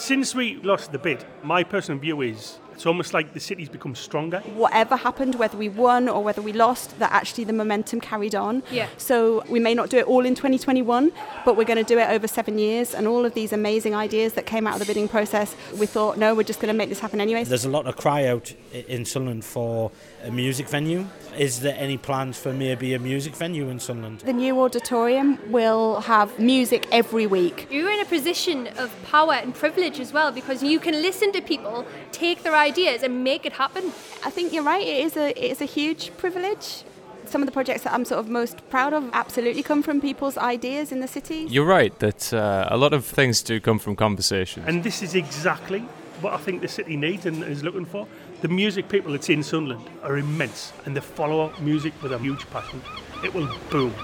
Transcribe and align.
Since 0.00 0.34
we 0.34 0.56
lost 0.62 0.92
the 0.92 0.98
bid, 0.98 1.26
my 1.42 1.62
personal 1.62 2.00
view 2.00 2.22
is 2.22 2.58
it's 2.80 2.86
almost 2.86 3.12
like 3.12 3.34
the 3.34 3.40
city's 3.40 3.68
become 3.68 3.94
stronger. 3.94 4.40
Whatever 4.54 4.96
happened, 4.96 5.34
whether 5.34 5.58
we 5.58 5.68
won 5.68 6.08
or 6.08 6.24
whether 6.24 6.40
we 6.40 6.54
lost, 6.54 6.98
that 6.98 7.12
actually 7.12 7.44
the 7.44 7.52
momentum 7.52 8.00
carried 8.00 8.34
on. 8.34 8.62
Yeah. 8.70 8.88
So 8.96 9.44
we 9.50 9.60
may 9.60 9.74
not 9.74 9.90
do 9.90 9.98
it 9.98 10.06
all 10.06 10.24
in 10.24 10.34
2021, 10.34 11.12
but 11.44 11.58
we're 11.58 11.64
going 11.64 11.76
to 11.76 11.84
do 11.84 11.98
it 11.98 12.08
over 12.08 12.26
seven 12.26 12.58
years. 12.58 12.94
And 12.94 13.06
all 13.06 13.26
of 13.26 13.34
these 13.34 13.52
amazing 13.52 13.94
ideas 13.94 14.32
that 14.32 14.46
came 14.46 14.66
out 14.66 14.72
of 14.72 14.80
the 14.80 14.86
bidding 14.86 15.08
process, 15.08 15.54
we 15.78 15.84
thought, 15.84 16.16
no, 16.16 16.34
we're 16.34 16.42
just 16.42 16.58
going 16.58 16.72
to 16.72 16.78
make 16.78 16.88
this 16.88 17.00
happen 17.00 17.20
anyway. 17.20 17.44
There's 17.44 17.66
a 17.66 17.68
lot 17.68 17.86
of 17.86 17.98
cry 17.98 18.24
out 18.24 18.54
in 18.72 19.04
Sunderland 19.04 19.44
for 19.44 19.90
a 20.24 20.30
music 20.30 20.66
venue. 20.66 21.06
Is 21.36 21.60
there 21.60 21.76
any 21.78 21.98
plans 21.98 22.38
for 22.38 22.52
maybe 22.52 22.94
a 22.94 22.98
music 22.98 23.36
venue 23.36 23.68
in 23.68 23.78
Sunderland? 23.78 24.20
The 24.20 24.32
new 24.32 24.58
auditorium 24.58 25.38
will 25.52 26.00
have 26.00 26.38
music 26.38 26.88
every 26.90 27.26
week. 27.26 27.68
You're 27.70 27.90
in 27.90 28.00
a 28.00 28.04
position 28.06 28.68
of 28.78 28.90
power 29.04 29.34
and 29.34 29.54
privilege 29.54 30.00
as 30.00 30.14
well 30.14 30.32
because 30.32 30.62
you 30.62 30.80
can 30.80 30.94
listen 30.94 31.30
to 31.32 31.42
people, 31.42 31.86
take 32.10 32.42
their 32.42 32.56
ideas, 32.56 32.69
and 32.78 33.24
make 33.24 33.44
it 33.44 33.52
happen. 33.52 33.84
I 34.24 34.30
think 34.30 34.52
you're 34.52 34.62
right. 34.62 34.86
It 34.86 35.04
is 35.04 35.16
a 35.16 35.30
it 35.30 35.50
is 35.52 35.60
a 35.60 35.64
huge 35.64 36.10
privilege. 36.16 36.84
Some 37.26 37.42
of 37.42 37.46
the 37.46 37.52
projects 37.52 37.82
that 37.82 37.92
I'm 37.92 38.04
sort 38.04 38.20
of 38.20 38.28
most 38.28 38.56
proud 38.70 38.92
of 38.92 39.08
absolutely 39.12 39.62
come 39.62 39.82
from 39.82 40.00
people's 40.00 40.36
ideas 40.36 40.90
in 40.92 41.00
the 41.00 41.08
city. 41.08 41.46
You're 41.48 41.66
right 41.66 41.96
that 41.98 42.32
uh, 42.32 42.66
a 42.70 42.76
lot 42.76 42.92
of 42.92 43.04
things 43.04 43.42
do 43.42 43.60
come 43.60 43.78
from 43.78 43.94
conversations. 43.96 44.66
And 44.66 44.82
this 44.82 45.02
is 45.02 45.14
exactly 45.14 45.80
what 46.20 46.32
I 46.34 46.38
think 46.38 46.60
the 46.60 46.68
city 46.68 46.96
needs 46.96 47.26
and 47.26 47.44
is 47.44 47.62
looking 47.62 47.86
for. 47.86 48.06
The 48.40 48.48
music 48.48 48.88
people 48.88 49.12
that's 49.12 49.28
in 49.28 49.42
Sunderland 49.42 49.88
are 50.02 50.18
immense 50.18 50.72
and 50.84 50.96
they 50.96 51.00
follow 51.00 51.52
music 51.60 51.92
with 52.02 52.12
a 52.12 52.18
huge 52.18 52.48
passion. 52.50 52.82
It 53.22 53.32
will 53.34 53.48
boom. 53.70 53.94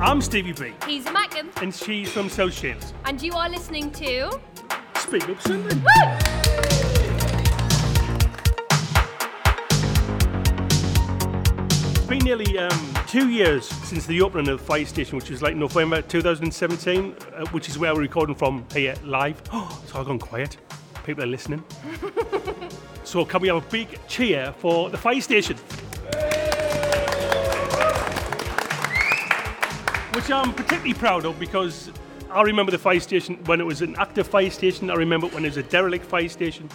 I'm 0.00 0.20
Stevie 0.20 0.52
B 0.52 0.72
He's 0.86 1.04
a 1.06 1.10
Mackem, 1.10 1.48
and 1.60 1.74
she's 1.74 2.08
from 2.12 2.28
South 2.28 2.52
Shields. 2.54 2.94
and 3.04 3.20
you 3.20 3.32
are 3.32 3.48
listening 3.48 3.90
to. 3.92 4.30
Speak 4.94 5.28
up 5.28 5.40
Sunderland. 5.42 5.82
It's 11.90 12.06
been 12.06 12.18
nearly 12.20 12.58
um, 12.58 12.94
two 13.08 13.28
years 13.28 13.66
since 13.66 14.06
the 14.06 14.22
opening 14.22 14.48
of 14.48 14.60
the 14.60 14.64
fire 14.64 14.86
station, 14.86 15.16
which 15.16 15.30
was 15.30 15.42
like 15.42 15.56
November 15.56 16.00
2017, 16.00 17.16
uh, 17.34 17.46
which 17.46 17.68
is 17.68 17.76
where 17.76 17.92
we're 17.92 18.02
recording 18.02 18.36
from 18.36 18.64
here 18.72 18.94
live. 19.02 19.42
Oh, 19.52 19.80
it's 19.84 19.92
all 19.96 20.04
gone 20.04 20.20
quiet. 20.20 20.58
People 21.04 21.24
are 21.24 21.26
listening. 21.28 21.64
so 23.02 23.24
can 23.24 23.42
we 23.42 23.48
have 23.48 23.56
a 23.66 23.70
big 23.70 23.98
cheer 24.06 24.54
for 24.58 24.90
the 24.90 24.96
fire 24.96 25.20
station? 25.20 25.56
Which 30.18 30.32
I'm 30.32 30.52
particularly 30.52 30.94
proud 30.94 31.24
of 31.26 31.38
because 31.38 31.92
I 32.28 32.42
remember 32.42 32.72
the 32.72 32.78
fire 32.78 32.98
station 32.98 33.36
when 33.44 33.60
it 33.60 33.64
was 33.64 33.82
an 33.82 33.94
active 34.00 34.26
fire 34.26 34.50
station. 34.50 34.90
I 34.90 34.94
remember 34.94 35.28
when 35.28 35.44
it 35.44 35.48
was 35.48 35.58
a 35.58 35.62
derelict 35.62 36.04
fire 36.04 36.28
station. 36.28 36.68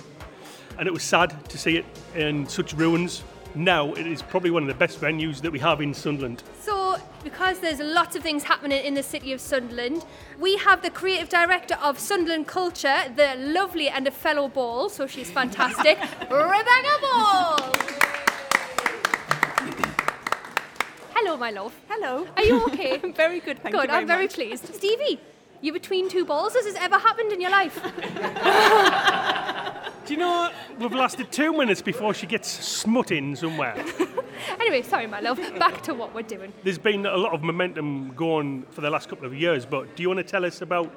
And 0.80 0.88
it 0.88 0.94
was 0.94 1.04
sad 1.04 1.50
to 1.50 1.58
see 1.58 1.76
it 1.76 1.86
in 2.16 2.48
such 2.48 2.72
ruins. 2.72 3.22
Now 3.54 3.92
it 3.96 4.08
is 4.08 4.22
probably 4.22 4.50
one 4.50 4.64
of 4.64 4.70
the 4.70 4.76
best 4.76 5.02
venues 5.02 5.42
that 5.42 5.52
we 5.52 5.60
have 5.60 5.82
in 5.82 5.94
Sunderland. 5.94 6.42
So, 6.62 6.96
because 7.22 7.60
there's 7.60 7.82
lots 7.82 8.16
of 8.16 8.24
things 8.24 8.44
happening 8.44 8.82
in 8.82 8.94
the 8.94 9.04
city 9.04 9.34
of 9.34 9.42
Sunderland, 9.42 10.06
we 10.40 10.56
have 10.56 10.82
the 10.82 10.90
creative 10.90 11.28
director 11.28 11.76
of 11.82 12.00
Sunderland 12.00 12.48
Culture, 12.48 13.12
the 13.14 13.36
lovely 13.38 13.90
and 13.90 14.08
a 14.08 14.12
fellow 14.12 14.48
Ball, 14.48 14.88
so 14.88 15.06
she's 15.06 15.30
fantastic, 15.30 16.00
Rebecca 16.32 16.98
Ball. 17.02 18.03
Hello, 21.16 21.38
my 21.38 21.52
love. 21.52 21.74
Hello. 21.88 22.26
Are 22.36 22.44
you 22.44 22.66
okay? 22.68 23.00
I'm 23.04 23.14
very 23.14 23.40
good, 23.40 23.60
thank 23.62 23.76
Good, 23.76 23.84
you. 23.84 23.88
very 23.88 24.02
I'm 24.02 24.08
very 24.08 24.24
much. 24.24 24.34
pleased. 24.34 24.74
Stevie, 24.74 25.20
you 25.62 25.72
between 25.72 26.10
two 26.10 26.26
balls? 26.26 26.56
as 26.56 26.66
Has 26.66 26.74
this 26.74 26.84
ever 26.84 26.98
happened 26.98 27.32
in 27.32 27.40
your 27.40 27.52
life? 27.52 27.76
Do 30.06 30.14
you 30.14 30.20
know 30.20 30.28
what? 30.30 30.54
We've 30.80 30.92
lasted 30.92 31.32
two 31.32 31.54
minutes 31.58 31.82
before 31.82 32.14
she 32.14 32.28
gets 32.28 32.50
smutting 32.50 33.38
somewhere. 33.38 33.74
anyway, 34.60 34.82
sorry, 34.82 35.08
my 35.08 35.22
love. 35.22 35.38
Back 35.58 35.82
to 35.84 35.94
what 35.94 36.14
we're 36.14 36.24
doing. 36.24 36.52
There's 36.64 36.78
been 36.78 37.06
a 37.06 37.16
lot 37.16 37.34
of 37.34 37.42
momentum 37.42 38.14
going 38.16 38.64
for 38.72 38.82
the 38.82 38.90
last 38.90 39.08
couple 39.08 39.26
of 39.26 39.34
years, 39.34 39.66
but 39.66 39.96
do 39.96 40.04
you 40.04 40.10
want 40.10 40.18
to 40.18 40.24
tell 40.26 40.44
us 40.44 40.62
about 40.62 40.88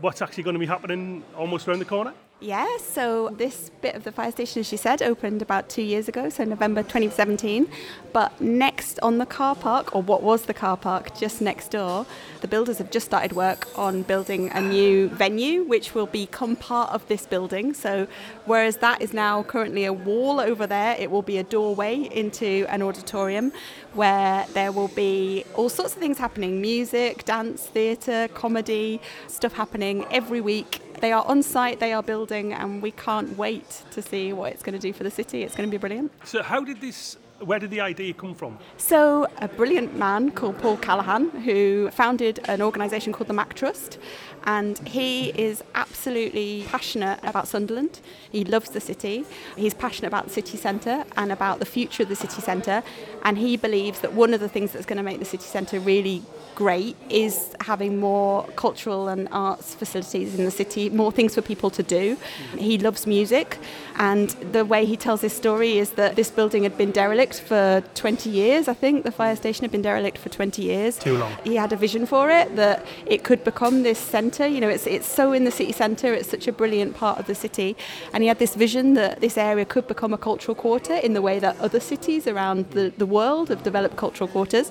what's 0.00 0.22
actually 0.22 0.44
going 0.44 0.54
to 0.54 0.60
be 0.60 0.64
happening 0.66 1.22
almost 1.36 1.68
around 1.68 1.80
the 1.80 1.84
corner? 1.84 2.14
Yeah, 2.42 2.66
so 2.78 3.28
this 3.28 3.70
bit 3.82 3.94
of 3.94 4.02
the 4.02 4.10
fire 4.10 4.32
station, 4.32 4.58
as 4.60 4.66
she 4.66 4.76
said, 4.76 5.00
opened 5.00 5.42
about 5.42 5.68
two 5.68 5.82
years 5.82 6.08
ago, 6.08 6.28
so 6.28 6.42
November 6.42 6.82
2017. 6.82 7.68
But 8.12 8.40
next 8.40 8.98
on 8.98 9.18
the 9.18 9.26
car 9.26 9.54
park, 9.54 9.94
or 9.94 10.02
what 10.02 10.24
was 10.24 10.46
the 10.46 10.52
car 10.52 10.76
park 10.76 11.16
just 11.16 11.40
next 11.40 11.70
door, 11.70 12.04
the 12.40 12.48
builders 12.48 12.78
have 12.78 12.90
just 12.90 13.06
started 13.06 13.34
work 13.34 13.68
on 13.78 14.02
building 14.02 14.50
a 14.50 14.60
new 14.60 15.08
venue, 15.10 15.62
which 15.62 15.94
will 15.94 16.06
become 16.06 16.56
part 16.56 16.90
of 16.90 17.06
this 17.06 17.26
building. 17.26 17.74
So, 17.74 18.08
whereas 18.44 18.78
that 18.78 19.00
is 19.00 19.12
now 19.12 19.44
currently 19.44 19.84
a 19.84 19.92
wall 19.92 20.40
over 20.40 20.66
there, 20.66 20.96
it 20.98 21.12
will 21.12 21.22
be 21.22 21.38
a 21.38 21.44
doorway 21.44 22.08
into 22.12 22.66
an 22.68 22.82
auditorium 22.82 23.52
where 23.94 24.46
there 24.52 24.72
will 24.72 24.88
be 24.88 25.44
all 25.54 25.68
sorts 25.68 25.92
of 25.94 26.00
things 26.00 26.18
happening 26.18 26.60
music, 26.60 27.24
dance, 27.24 27.66
theatre, 27.66 28.26
comedy, 28.34 29.00
stuff 29.28 29.52
happening 29.52 30.04
every 30.10 30.40
week 30.40 30.80
they 31.02 31.10
are 31.10 31.24
on 31.26 31.42
site, 31.42 31.80
they 31.80 31.92
are 31.92 32.02
building, 32.02 32.31
and 32.32 32.82
we 32.82 32.90
can't 32.92 33.36
wait 33.36 33.82
to 33.90 34.00
see 34.00 34.32
what 34.32 34.52
it's 34.52 34.62
going 34.62 34.72
to 34.72 34.78
do 34.78 34.92
for 34.92 35.04
the 35.04 35.10
city. 35.10 35.42
It's 35.42 35.54
going 35.54 35.68
to 35.68 35.70
be 35.70 35.78
brilliant. 35.78 36.10
So, 36.24 36.42
how 36.42 36.64
did 36.64 36.80
this, 36.80 37.18
where 37.40 37.58
did 37.58 37.70
the 37.70 37.80
idea 37.80 38.14
come 38.14 38.34
from? 38.34 38.58
So, 38.76 39.26
a 39.38 39.48
brilliant 39.48 39.96
man 39.96 40.30
called 40.30 40.58
Paul 40.58 40.78
Callahan, 40.78 41.30
who 41.42 41.90
founded 41.90 42.40
an 42.46 42.62
organisation 42.62 43.12
called 43.12 43.28
the 43.28 43.34
Mac 43.34 43.54
Trust, 43.54 43.98
and 44.44 44.78
he 44.88 45.30
is 45.30 45.62
absolutely 45.74 46.64
passionate 46.68 47.20
about 47.22 47.48
Sunderland. 47.48 48.00
He 48.30 48.44
loves 48.44 48.70
the 48.70 48.80
city. 48.80 49.24
He's 49.56 49.74
passionate 49.74 50.08
about 50.08 50.24
the 50.24 50.32
city 50.32 50.56
centre 50.56 51.04
and 51.16 51.32
about 51.32 51.58
the 51.58 51.66
future 51.66 52.02
of 52.02 52.08
the 52.08 52.16
city 52.16 52.40
centre, 52.40 52.82
and 53.22 53.38
he 53.38 53.56
believes 53.56 54.00
that 54.00 54.12
one 54.12 54.34
of 54.34 54.40
the 54.40 54.48
things 54.48 54.72
that's 54.72 54.86
going 54.86 54.96
to 54.96 55.02
make 55.02 55.18
the 55.18 55.24
city 55.24 55.44
centre 55.44 55.78
really 55.80 56.22
great 56.54 56.96
is 57.08 57.54
having 57.60 57.98
more 57.98 58.44
cultural 58.56 59.08
and 59.08 59.28
arts 59.32 59.74
facilities 59.74 60.38
in 60.38 60.44
the 60.44 60.50
city, 60.50 60.90
more 60.90 61.10
things 61.10 61.34
for 61.34 61.42
people 61.42 61.70
to 61.70 61.82
do. 61.82 62.16
He 62.58 62.78
loves 62.78 63.06
music, 63.06 63.58
and 63.96 64.30
the 64.52 64.64
way 64.64 64.84
he 64.84 64.96
tells 64.96 65.20
his 65.22 65.32
story 65.32 65.78
is 65.78 65.90
that 65.92 66.16
this 66.16 66.30
building 66.30 66.62
had 66.64 66.76
been 66.76 66.90
derelict 66.90 67.40
for 67.40 67.82
20 67.94 68.28
years, 68.30 68.68
I 68.68 68.74
think. 68.74 69.04
The 69.04 69.12
fire 69.12 69.36
station 69.36 69.64
had 69.64 69.72
been 69.72 69.82
derelict 69.82 70.18
for 70.18 70.28
20 70.28 70.62
years. 70.62 70.98
Too 70.98 71.16
long. 71.16 71.32
He 71.44 71.56
had 71.56 71.72
a 71.72 71.76
vision 71.76 72.06
for 72.06 72.30
it 72.30 72.56
that 72.56 72.84
it 73.06 73.24
could 73.24 73.44
become 73.44 73.82
this 73.82 73.98
centre. 73.98 74.31
You 74.40 74.60
know, 74.60 74.68
it's, 74.68 74.86
it's 74.86 75.06
so 75.06 75.32
in 75.32 75.44
the 75.44 75.50
city 75.50 75.72
centre, 75.72 76.12
it's 76.14 76.28
such 76.28 76.48
a 76.48 76.52
brilliant 76.52 76.96
part 76.96 77.18
of 77.18 77.26
the 77.26 77.34
city. 77.34 77.76
And 78.12 78.22
he 78.22 78.28
had 78.28 78.38
this 78.38 78.54
vision 78.54 78.94
that 78.94 79.20
this 79.20 79.36
area 79.36 79.64
could 79.64 79.86
become 79.86 80.12
a 80.12 80.18
cultural 80.18 80.54
quarter 80.54 80.94
in 80.94 81.12
the 81.12 81.22
way 81.22 81.38
that 81.38 81.58
other 81.60 81.80
cities 81.80 82.26
around 82.26 82.70
the, 82.70 82.92
the 82.96 83.06
world 83.06 83.48
have 83.48 83.62
developed 83.62 83.96
cultural 83.96 84.28
quarters. 84.28 84.70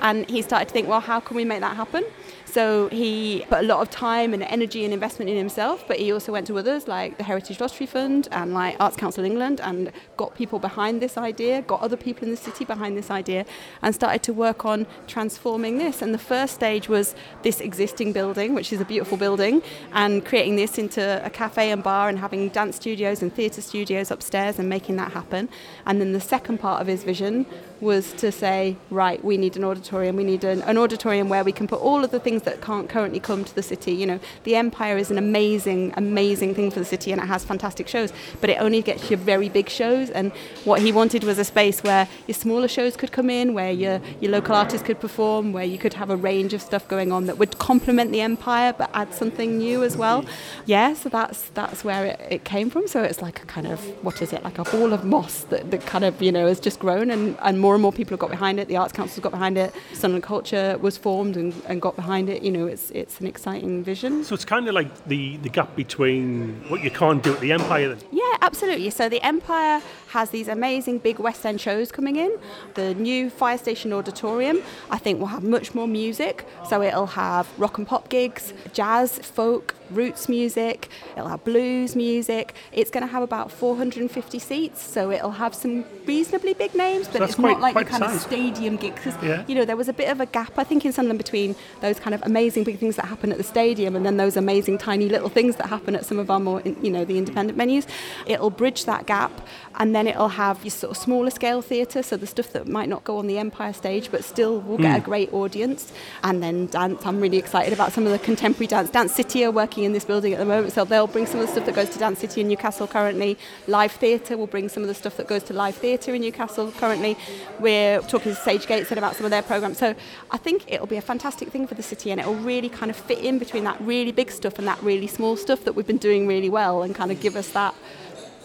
And 0.00 0.28
he 0.30 0.42
started 0.42 0.68
to 0.68 0.72
think, 0.72 0.88
well, 0.88 1.00
how 1.00 1.20
can 1.20 1.36
we 1.36 1.44
make 1.44 1.60
that 1.60 1.76
happen? 1.76 2.04
So 2.52 2.88
he 2.88 3.44
put 3.48 3.60
a 3.60 3.62
lot 3.62 3.80
of 3.80 3.90
time 3.90 4.34
and 4.34 4.42
energy 4.42 4.84
and 4.84 4.92
investment 4.92 5.30
in 5.30 5.36
himself, 5.36 5.84
but 5.86 5.98
he 5.98 6.10
also 6.10 6.32
went 6.32 6.48
to 6.48 6.58
others 6.58 6.88
like 6.88 7.16
the 7.16 7.22
Heritage 7.22 7.60
Lottery 7.60 7.86
Fund 7.86 8.26
and 8.32 8.52
like 8.52 8.74
Arts 8.80 8.96
Council 8.96 9.24
England 9.24 9.60
and 9.62 9.92
got 10.16 10.34
people 10.34 10.58
behind 10.58 11.00
this 11.00 11.16
idea, 11.16 11.62
got 11.62 11.80
other 11.80 11.96
people 11.96 12.24
in 12.24 12.32
the 12.32 12.36
city 12.36 12.64
behind 12.64 12.96
this 12.96 13.08
idea, 13.08 13.44
and 13.82 13.94
started 13.94 14.24
to 14.24 14.32
work 14.32 14.64
on 14.64 14.88
transforming 15.06 15.78
this. 15.78 16.02
And 16.02 16.12
the 16.12 16.18
first 16.18 16.54
stage 16.54 16.88
was 16.88 17.14
this 17.42 17.60
existing 17.60 18.12
building, 18.12 18.54
which 18.54 18.72
is 18.72 18.80
a 18.80 18.84
beautiful 18.84 19.16
building, 19.16 19.62
and 19.92 20.24
creating 20.24 20.56
this 20.56 20.76
into 20.76 21.24
a 21.24 21.30
cafe 21.30 21.70
and 21.70 21.84
bar 21.84 22.08
and 22.08 22.18
having 22.18 22.48
dance 22.48 22.74
studios 22.74 23.22
and 23.22 23.32
theatre 23.32 23.62
studios 23.62 24.10
upstairs 24.10 24.58
and 24.58 24.68
making 24.68 24.96
that 24.96 25.12
happen. 25.12 25.48
And 25.86 26.00
then 26.00 26.12
the 26.12 26.20
second 26.20 26.58
part 26.58 26.80
of 26.80 26.88
his 26.88 27.04
vision 27.04 27.46
was 27.80 28.12
to 28.14 28.30
say, 28.30 28.76
right, 28.90 29.24
we 29.24 29.36
need 29.36 29.56
an 29.56 29.64
auditorium, 29.64 30.16
we 30.16 30.24
need 30.24 30.44
an, 30.44 30.62
an 30.62 30.76
auditorium 30.76 31.28
where 31.28 31.44
we 31.44 31.52
can 31.52 31.66
put 31.66 31.80
all 31.80 32.04
of 32.04 32.10
the 32.10 32.20
things 32.20 32.42
that 32.42 32.60
can't 32.60 32.88
currently 32.88 33.20
come 33.20 33.44
to 33.44 33.54
the 33.54 33.62
city. 33.62 33.92
You 33.92 34.06
know, 34.06 34.20
the 34.44 34.56
Empire 34.56 34.96
is 34.96 35.10
an 35.10 35.18
amazing, 35.18 35.94
amazing 35.96 36.54
thing 36.54 36.70
for 36.70 36.78
the 36.78 36.84
city 36.84 37.12
and 37.12 37.20
it 37.20 37.26
has 37.26 37.44
fantastic 37.44 37.88
shows, 37.88 38.12
but 38.40 38.50
it 38.50 38.60
only 38.60 38.82
gets 38.82 39.10
your 39.10 39.18
very 39.18 39.48
big 39.48 39.68
shows. 39.68 40.10
And 40.10 40.32
what 40.64 40.80
he 40.82 40.92
wanted 40.92 41.24
was 41.24 41.38
a 41.38 41.44
space 41.44 41.82
where 41.82 42.08
your 42.26 42.34
smaller 42.34 42.68
shows 42.68 42.96
could 42.96 43.12
come 43.12 43.30
in, 43.30 43.54
where 43.54 43.72
your, 43.72 44.00
your 44.20 44.32
local 44.32 44.54
artists 44.54 44.86
could 44.86 45.00
perform, 45.00 45.52
where 45.52 45.64
you 45.64 45.78
could 45.78 45.94
have 45.94 46.10
a 46.10 46.16
range 46.16 46.52
of 46.54 46.62
stuff 46.62 46.86
going 46.88 47.12
on 47.12 47.26
that 47.26 47.38
would 47.38 47.58
complement 47.58 48.12
the 48.12 48.20
Empire 48.20 48.74
but 48.76 48.90
add 48.94 49.14
something 49.14 49.58
new 49.58 49.82
as 49.82 49.96
well. 49.96 50.24
Yeah, 50.66 50.94
so 50.94 51.08
that's 51.08 51.48
that's 51.50 51.84
where 51.84 52.06
it, 52.06 52.20
it 52.30 52.44
came 52.44 52.70
from. 52.70 52.86
So 52.88 53.02
it's 53.02 53.22
like 53.22 53.42
a 53.42 53.46
kind 53.46 53.66
of, 53.66 53.80
what 54.04 54.20
is 54.22 54.32
it, 54.32 54.42
like 54.44 54.58
a 54.58 54.64
ball 54.64 54.92
of 54.92 55.04
moss 55.04 55.44
that, 55.44 55.70
that 55.70 55.86
kind 55.86 56.04
of, 56.04 56.20
you 56.20 56.32
know, 56.32 56.46
has 56.46 56.60
just 56.60 56.78
grown 56.78 57.10
and, 57.10 57.36
and 57.42 57.60
more 57.60 57.69
and 57.74 57.82
more 57.82 57.92
people 57.92 58.12
have 58.12 58.20
got 58.20 58.30
behind 58.30 58.58
it. 58.60 58.68
The 58.68 58.76
Arts 58.76 58.92
Council 58.92 59.22
got 59.22 59.32
behind 59.32 59.56
it. 59.58 59.74
Sunderland 59.92 60.24
Culture 60.24 60.78
was 60.78 60.96
formed 60.96 61.36
and, 61.36 61.54
and 61.66 61.80
got 61.80 61.96
behind 61.96 62.28
it. 62.28 62.42
You 62.42 62.50
know, 62.50 62.66
it's 62.66 62.90
it's 62.90 63.20
an 63.20 63.26
exciting 63.26 63.82
vision. 63.84 64.24
So, 64.24 64.34
it's 64.34 64.44
kind 64.44 64.68
of 64.68 64.74
like 64.74 65.06
the, 65.06 65.36
the 65.38 65.48
gap 65.48 65.76
between 65.76 66.62
what 66.68 66.82
you 66.82 66.90
can't 66.90 67.22
do 67.22 67.34
at 67.34 67.40
the 67.40 67.52
Empire 67.52 67.88
then. 67.88 67.98
Yeah, 68.12 68.36
absolutely. 68.42 68.90
So 68.90 69.08
the 69.08 69.22
Empire 69.22 69.82
has 70.10 70.30
these 70.30 70.48
amazing 70.48 70.98
big 70.98 71.18
West 71.18 71.46
End 71.46 71.60
shows 71.60 71.90
coming 71.92 72.16
in. 72.16 72.36
The 72.74 72.94
new 72.94 73.30
Fire 73.30 73.58
Station 73.58 73.92
Auditorium, 73.92 74.62
I 74.90 74.98
think, 74.98 75.20
will 75.20 75.28
have 75.28 75.44
much 75.44 75.74
more 75.74 75.88
music. 75.88 76.46
So 76.68 76.82
it'll 76.82 77.06
have 77.06 77.48
rock 77.58 77.78
and 77.78 77.86
pop 77.86 78.08
gigs, 78.08 78.52
jazz, 78.72 79.18
folk, 79.18 79.74
roots 79.90 80.28
music, 80.28 80.88
it'll 81.16 81.28
have 81.28 81.44
blues 81.44 81.96
music. 81.96 82.54
It's 82.72 82.90
going 82.90 83.04
to 83.04 83.12
have 83.12 83.22
about 83.22 83.50
450 83.50 84.38
seats, 84.38 84.82
so 84.82 85.10
it'll 85.10 85.32
have 85.32 85.54
some 85.54 85.84
reasonably 86.06 86.54
big 86.54 86.74
names, 86.74 87.08
but 87.08 87.20
that's 87.20 87.32
it's 87.32 87.38
not 87.38 87.60
like 87.60 87.74
the 87.74 87.84
quite 87.84 87.86
kind 87.86 88.04
of 88.04 88.20
stadium 88.20 88.76
gigs. 88.76 89.06
Yeah. 89.22 89.44
You 89.46 89.54
know, 89.54 89.64
there 89.64 89.76
was 89.76 89.88
a 89.88 89.92
bit 89.92 90.08
of 90.10 90.20
a 90.20 90.26
gap, 90.26 90.52
I 90.58 90.64
think, 90.64 90.84
in 90.84 90.92
Sunderland 90.92 91.18
between 91.18 91.56
those 91.80 91.98
kind 91.98 92.14
of 92.14 92.22
amazing 92.22 92.64
big 92.64 92.78
things 92.78 92.96
that 92.96 93.06
happen 93.06 93.32
at 93.32 93.38
the 93.38 93.44
stadium 93.44 93.96
and 93.96 94.06
then 94.06 94.16
those 94.16 94.36
amazing 94.36 94.78
tiny 94.78 95.08
little 95.08 95.28
things 95.28 95.56
that 95.56 95.66
happen 95.66 95.94
at 95.94 96.06
some 96.06 96.18
of 96.18 96.30
our 96.30 96.40
more, 96.40 96.62
you 96.64 96.90
know, 96.90 97.04
the 97.04 97.18
independent 97.18 97.58
venues. 97.58 97.86
It'll 98.26 98.50
bridge 98.50 98.84
that 98.84 99.06
gap, 99.06 99.46
and 99.76 99.94
then 99.94 99.99
it'll 100.08 100.28
have 100.28 100.64
your 100.64 100.70
sort 100.70 100.92
of 100.92 100.96
smaller 100.96 101.30
scale 101.30 101.62
theatre, 101.62 102.02
so 102.02 102.16
the 102.16 102.26
stuff 102.26 102.52
that 102.52 102.68
might 102.68 102.88
not 102.88 103.04
go 103.04 103.18
on 103.18 103.26
the 103.26 103.38
Empire 103.38 103.72
stage, 103.72 104.10
but 104.10 104.24
still 104.24 104.60
will 104.60 104.78
get 104.78 104.96
a 104.96 105.00
hmm. 105.00 105.04
great 105.04 105.32
audience. 105.32 105.92
And 106.22 106.42
then 106.42 106.66
dance, 106.66 107.04
I'm 107.04 107.20
really 107.20 107.38
excited 107.38 107.72
about 107.72 107.92
some 107.92 108.06
of 108.06 108.12
the 108.12 108.18
contemporary 108.18 108.66
dance. 108.66 108.90
Dance 108.90 109.12
City 109.12 109.44
are 109.44 109.50
working 109.50 109.84
in 109.84 109.92
this 109.92 110.04
building 110.04 110.32
at 110.32 110.38
the 110.38 110.44
moment, 110.44 110.72
so 110.72 110.84
they'll 110.84 111.06
bring 111.06 111.26
some 111.26 111.40
of 111.40 111.46
the 111.46 111.52
stuff 111.52 111.66
that 111.66 111.74
goes 111.74 111.90
to 111.90 111.98
Dance 111.98 112.20
City 112.20 112.40
in 112.40 112.48
Newcastle 112.48 112.86
currently. 112.86 113.36
Live 113.66 113.92
Theatre 113.92 114.36
will 114.36 114.46
bring 114.46 114.68
some 114.68 114.82
of 114.82 114.88
the 114.88 114.94
stuff 114.94 115.16
that 115.16 115.26
goes 115.26 115.42
to 115.44 115.54
Live 115.54 115.76
Theatre 115.76 116.14
in 116.14 116.22
Newcastle 116.22 116.72
currently. 116.72 117.16
We're 117.58 118.00
talking 118.02 118.34
to 118.34 118.40
Sage 118.40 118.66
Gateshead 118.66 118.98
about 118.98 119.16
some 119.16 119.24
of 119.24 119.30
their 119.30 119.42
programmes. 119.42 119.78
So 119.78 119.94
I 120.30 120.36
think 120.36 120.64
it'll 120.66 120.86
be 120.86 120.96
a 120.96 121.02
fantastic 121.02 121.48
thing 121.48 121.66
for 121.66 121.74
the 121.74 121.82
city 121.82 122.10
and 122.10 122.20
it'll 122.20 122.34
really 122.34 122.68
kind 122.68 122.90
of 122.90 122.96
fit 122.96 123.18
in 123.18 123.38
between 123.38 123.64
that 123.64 123.80
really 123.80 124.12
big 124.12 124.30
stuff 124.30 124.58
and 124.58 124.66
that 124.66 124.82
really 124.82 125.06
small 125.06 125.36
stuff 125.36 125.64
that 125.64 125.74
we've 125.74 125.86
been 125.86 125.98
doing 125.98 126.26
really 126.26 126.50
well 126.50 126.82
and 126.82 126.94
kind 126.94 127.10
of 127.10 127.20
give 127.20 127.36
us 127.36 127.50
that 127.50 127.74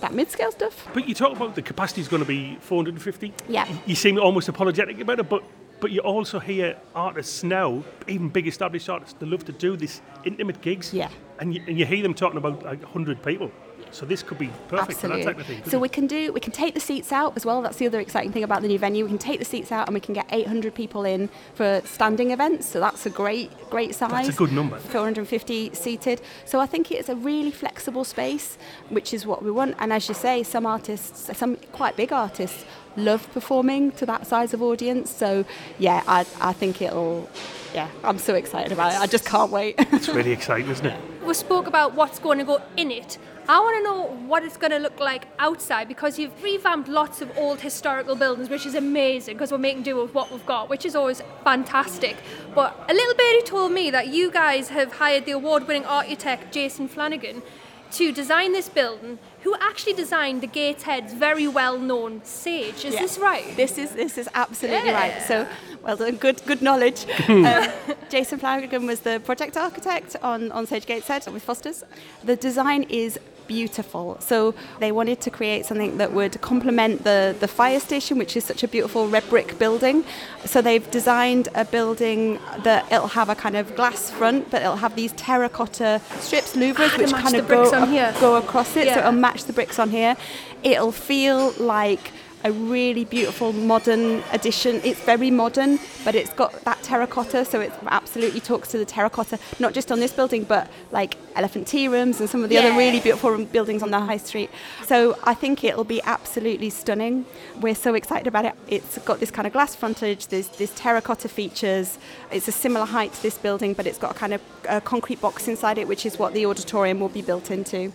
that 0.02 0.14
mid-scale 0.14 0.52
stuff. 0.52 0.88
But 0.94 1.08
you 1.08 1.16
talk 1.16 1.36
about 1.36 1.56
the 1.56 1.62
capacity 1.62 2.02
is 2.02 2.08
going 2.08 2.22
to 2.22 2.28
be 2.28 2.58
450. 2.62 3.34
Yeah. 3.50 3.68
You 3.86 3.96
seem 3.96 4.20
almost 4.20 4.50
apologetic 4.50 5.00
about 5.00 5.20
it, 5.20 5.30
but 5.30 5.44
but 5.80 5.92
you 5.92 6.00
also 6.00 6.40
hear 6.40 6.78
artists 6.96 7.44
now, 7.44 7.84
even 8.08 8.30
big 8.30 8.48
established 8.48 8.90
artists, 8.90 9.16
they 9.20 9.26
love 9.26 9.46
to 9.46 9.52
do 9.52 9.76
this 9.76 10.02
intimate 10.24 10.62
gigs. 10.62 10.94
Yeah. 10.94 11.10
And 11.40 11.54
you, 11.54 11.62
and 11.68 11.78
you 11.78 11.86
hear 11.86 12.02
them 12.02 12.14
talking 12.14 12.38
about 12.38 12.64
like 12.64 12.82
100 12.82 13.22
people. 13.22 13.52
So 13.96 14.06
this 14.06 14.22
could 14.22 14.38
be 14.38 14.48
perfect 14.68 14.92
Absolutely. 14.92 15.24
for 15.24 15.26
that 15.26 15.34
type 15.34 15.40
of 15.40 15.48
thing. 15.48 15.72
So 15.72 15.80
we 15.80 15.88
can 15.88 16.06
do 16.06 16.34
we 16.34 16.42
can 16.42 16.52
take 16.52 16.74
the 16.74 16.82
seats 16.82 17.14
out 17.14 17.34
as 17.38 17.46
well. 17.46 17.62
That's 17.62 17.78
the 17.78 17.88
other 17.88 18.02
exciting 18.02 18.34
thing 18.34 18.44
about 18.44 18.62
the 18.62 18.68
new 18.68 18.78
venue. 18.78 19.06
We 19.06 19.10
can 19.10 19.18
take 19.18 19.40
the 19.40 19.46
seats 19.46 19.72
out 19.72 19.88
and 19.88 19.94
we 19.94 20.02
can 20.02 20.14
get 20.14 20.26
800 20.30 20.76
people 20.76 21.06
in 21.06 21.30
for 21.54 21.82
standing 21.86 22.32
events. 22.32 22.68
So 22.68 22.82
that's 22.82 23.06
a 23.06 23.10
great 23.10 23.52
great 23.70 23.96
size. 23.96 24.12
That's 24.12 24.30
a 24.30 24.34
good 24.34 24.52
number. 24.52 24.78
450 24.78 25.74
seated. 25.74 26.22
So 26.44 26.60
I 26.60 26.66
think 26.66 26.92
it's 26.92 27.08
a 27.08 27.16
really 27.16 27.52
flexible 27.52 28.04
space, 28.04 28.58
which 28.90 29.14
is 29.14 29.26
what 29.26 29.42
we 29.42 29.50
want. 29.50 29.76
And 29.80 29.94
as 29.94 30.10
you 30.10 30.14
say, 30.14 30.44
some 30.44 30.66
artists, 30.66 31.38
some 31.38 31.56
quite 31.72 31.96
big 31.96 32.12
artists, 32.12 32.66
love 32.98 33.32
performing 33.32 33.92
to 33.94 34.06
that 34.08 34.28
size 34.28 34.54
of 34.54 34.62
audience. 34.62 35.10
So 35.10 35.46
yeah, 35.80 36.04
I 36.06 36.26
I 36.42 36.52
think 36.52 36.82
it'll. 36.82 37.30
Yeah, 37.74 37.90
I'm 38.04 38.20
so 38.20 38.36
excited 38.36 38.72
about 38.72 38.94
it. 38.94 39.00
I 39.00 39.08
just 39.08 39.26
can't 39.26 39.52
wait. 39.52 39.76
It's 39.78 40.10
really 40.10 40.32
exciting, 40.40 40.70
isn't 40.70 40.86
it? 40.86 41.15
We 41.26 41.34
spoke 41.34 41.66
about 41.66 41.96
what's 41.96 42.20
going 42.20 42.38
to 42.38 42.46
go 42.46 42.62
in 42.78 42.92
it. 42.92 43.18
I 43.48 43.60
want 43.60 43.78
to 43.78 43.84
know 43.84 44.28
what 44.28 44.44
it's 44.44 44.58
going 44.58 44.72
to 44.72 44.80
look 44.80 45.00
like 45.00 45.28
outside 45.38 45.88
because 45.88 46.18
you've 46.18 46.42
revamped 46.42 46.88
lots 46.88 47.22
of 47.22 47.36
old 47.38 47.62
historical 47.62 48.16
buildings, 48.16 48.50
which 48.50 48.66
is 48.66 48.76
amazing 48.76 49.36
because 49.36 49.52
we're 49.52 49.58
making 49.60 49.84
do 49.84 49.96
with 50.02 50.14
what 50.14 50.32
we've 50.32 50.46
got, 50.46 50.70
which 50.70 50.86
is 50.86 50.96
always 50.96 51.22
fantastic. 51.44 52.16
But 52.54 52.76
a 52.90 52.94
little 52.94 53.16
birdie 53.16 53.44
told 53.44 53.72
me 53.72 53.92
that 53.92 54.08
you 54.08 54.32
guys 54.32 54.70
have 54.70 54.94
hired 54.94 55.26
the 55.26 55.32
award 55.32 55.68
winning 55.68 55.86
architect 55.86 56.54
Jason 56.54 56.88
Flanagan 56.88 57.42
to 57.92 58.12
design 58.12 58.52
this 58.54 58.70
building, 58.70 59.20
who 59.44 59.56
actually 59.60 59.94
designed 59.94 60.42
the 60.42 60.48
Gateshead's 60.48 61.14
very 61.14 61.48
well 61.48 61.78
known 61.78 62.22
sage. 62.24 62.84
Is 62.86 62.94
Yeah. 62.94 63.02
this 63.02 63.18
right? 63.18 63.56
This 63.56 63.78
is 63.78 63.92
this 63.92 64.18
is 64.18 64.28
absolutely 64.34 64.90
Yeah. 64.90 65.02
right. 65.02 65.22
So 65.28 65.48
well 65.84 65.96
done, 65.98 66.16
good 66.18 66.42
good 66.46 66.62
knowledge. 66.62 67.06
um, 67.30 67.68
Jason 68.10 68.40
Flanagan 68.40 68.86
was 68.88 69.00
the 69.02 69.20
project 69.20 69.56
architect 69.58 70.16
on 70.22 70.52
on 70.52 70.66
Sage 70.68 70.86
Gateshead 70.86 71.26
with 71.32 71.44
Foster's. 71.44 71.84
The 72.24 72.36
design 72.36 72.84
is 72.90 73.20
beautiful. 73.48 74.18
So 74.20 74.54
they 74.80 74.92
wanted 74.92 75.22
to 75.22 75.30
create 75.30 75.66
something 75.66 75.98
that 75.98 76.12
would 76.14 76.40
complement 76.42 77.04
the 77.04 77.36
the 77.40 77.48
fire 77.48 77.80
station, 77.80 78.18
which 78.18 78.36
is 78.38 78.44
such 78.44 78.64
a 78.64 78.68
beautiful 78.68 79.08
red 79.08 79.28
brick 79.30 79.58
building. 79.60 80.04
So 80.46 80.62
they've 80.62 80.90
designed 80.92 81.50
a 81.56 81.66
building 81.66 82.40
that 82.64 82.86
it'll 82.92 83.08
have 83.20 83.30
a 83.30 83.36
kind 83.36 83.56
of 83.56 83.76
glass 83.76 84.10
front, 84.12 84.50
but 84.52 84.62
it'll 84.62 84.78
have 84.86 84.96
these 84.96 85.12
terracotta 85.14 86.02
strips, 86.20 86.56
louvers, 86.56 86.92
Ah, 86.94 86.98
which 86.98 87.12
kind 87.14 87.36
of 87.36 87.48
go 87.48 87.56
bricks 87.62 87.74
on 87.74 87.84
ac- 87.84 87.92
here. 87.92 88.14
go 88.20 88.36
across 88.36 88.76
it. 88.76 88.88
So 88.94 89.00
it'll 89.00 89.12
match 89.12 89.44
the 89.46 89.54
bricks 89.54 89.80
on 89.80 89.90
here. 89.90 90.16
It'll 90.64 90.92
feel 90.92 91.52
like 91.60 92.12
a 92.46 92.52
really 92.52 93.06
beautiful 93.06 93.52
modern 93.54 94.24
addition. 94.32 94.80
It's 94.84 95.00
very 95.00 95.32
modern, 95.32 95.80
but 96.04 96.14
it's 96.14 96.32
got 96.34 96.54
that 96.64 96.82
terracotta, 96.84 97.44
so 97.44 97.60
it 97.60 97.74
absolutely 97.88 98.40
talks 98.40 98.70
to 98.70 98.78
the 98.78 98.86
terracotta, 98.86 99.40
not 99.60 99.74
just 99.74 99.92
on 99.92 100.00
this 100.00 100.14
building, 100.14 100.44
but 100.44 100.70
like 100.92 101.18
Elephant 101.36 101.68
Tea 101.68 101.88
Rooms 101.88 102.20
and 102.20 102.30
some 102.30 102.44
of 102.44 102.50
the 102.52 102.60
other 102.60 102.78
really 102.78 103.00
beautiful 103.00 103.44
buildings 103.46 103.82
on 103.82 103.90
the 103.90 104.00
high 104.00 104.18
street. 104.18 104.52
So 104.86 105.18
I 105.24 105.34
think 105.34 105.64
it'll 105.64 105.84
be 105.84 106.04
absolutely 106.04 106.70
stunning. 106.70 107.26
We're 107.60 107.74
so 107.74 107.96
excited 107.96 108.28
about 108.28 108.46
it. 108.46 108.54
It's 108.68 109.00
got 109.00 109.20
this 109.20 109.32
kind 109.32 109.48
of 109.48 109.54
glass 109.54 109.74
frontage, 109.74 110.28
there's 110.28 110.50
this 110.50 110.72
terracotta 110.76 111.28
features. 111.28 111.98
It's 112.32 112.48
a 112.48 112.52
similar 112.52 112.86
height 112.86 113.12
to 113.14 113.24
this 113.24 113.40
building, 113.40 113.74
but 113.74 113.88
it's 113.88 113.98
got 113.98 114.12
a 114.12 114.20
kind 114.20 114.36
of 114.36 114.42
a 114.70 114.82
concrete 114.82 115.20
box 115.20 115.48
inside 115.48 115.80
it, 115.80 115.88
which 115.88 116.06
is 116.06 116.20
what 116.20 116.36
the 116.36 116.46
auditorium 116.46 117.00
will 117.00 117.10
be 117.10 117.24
built 117.24 117.50
into. 117.50 117.92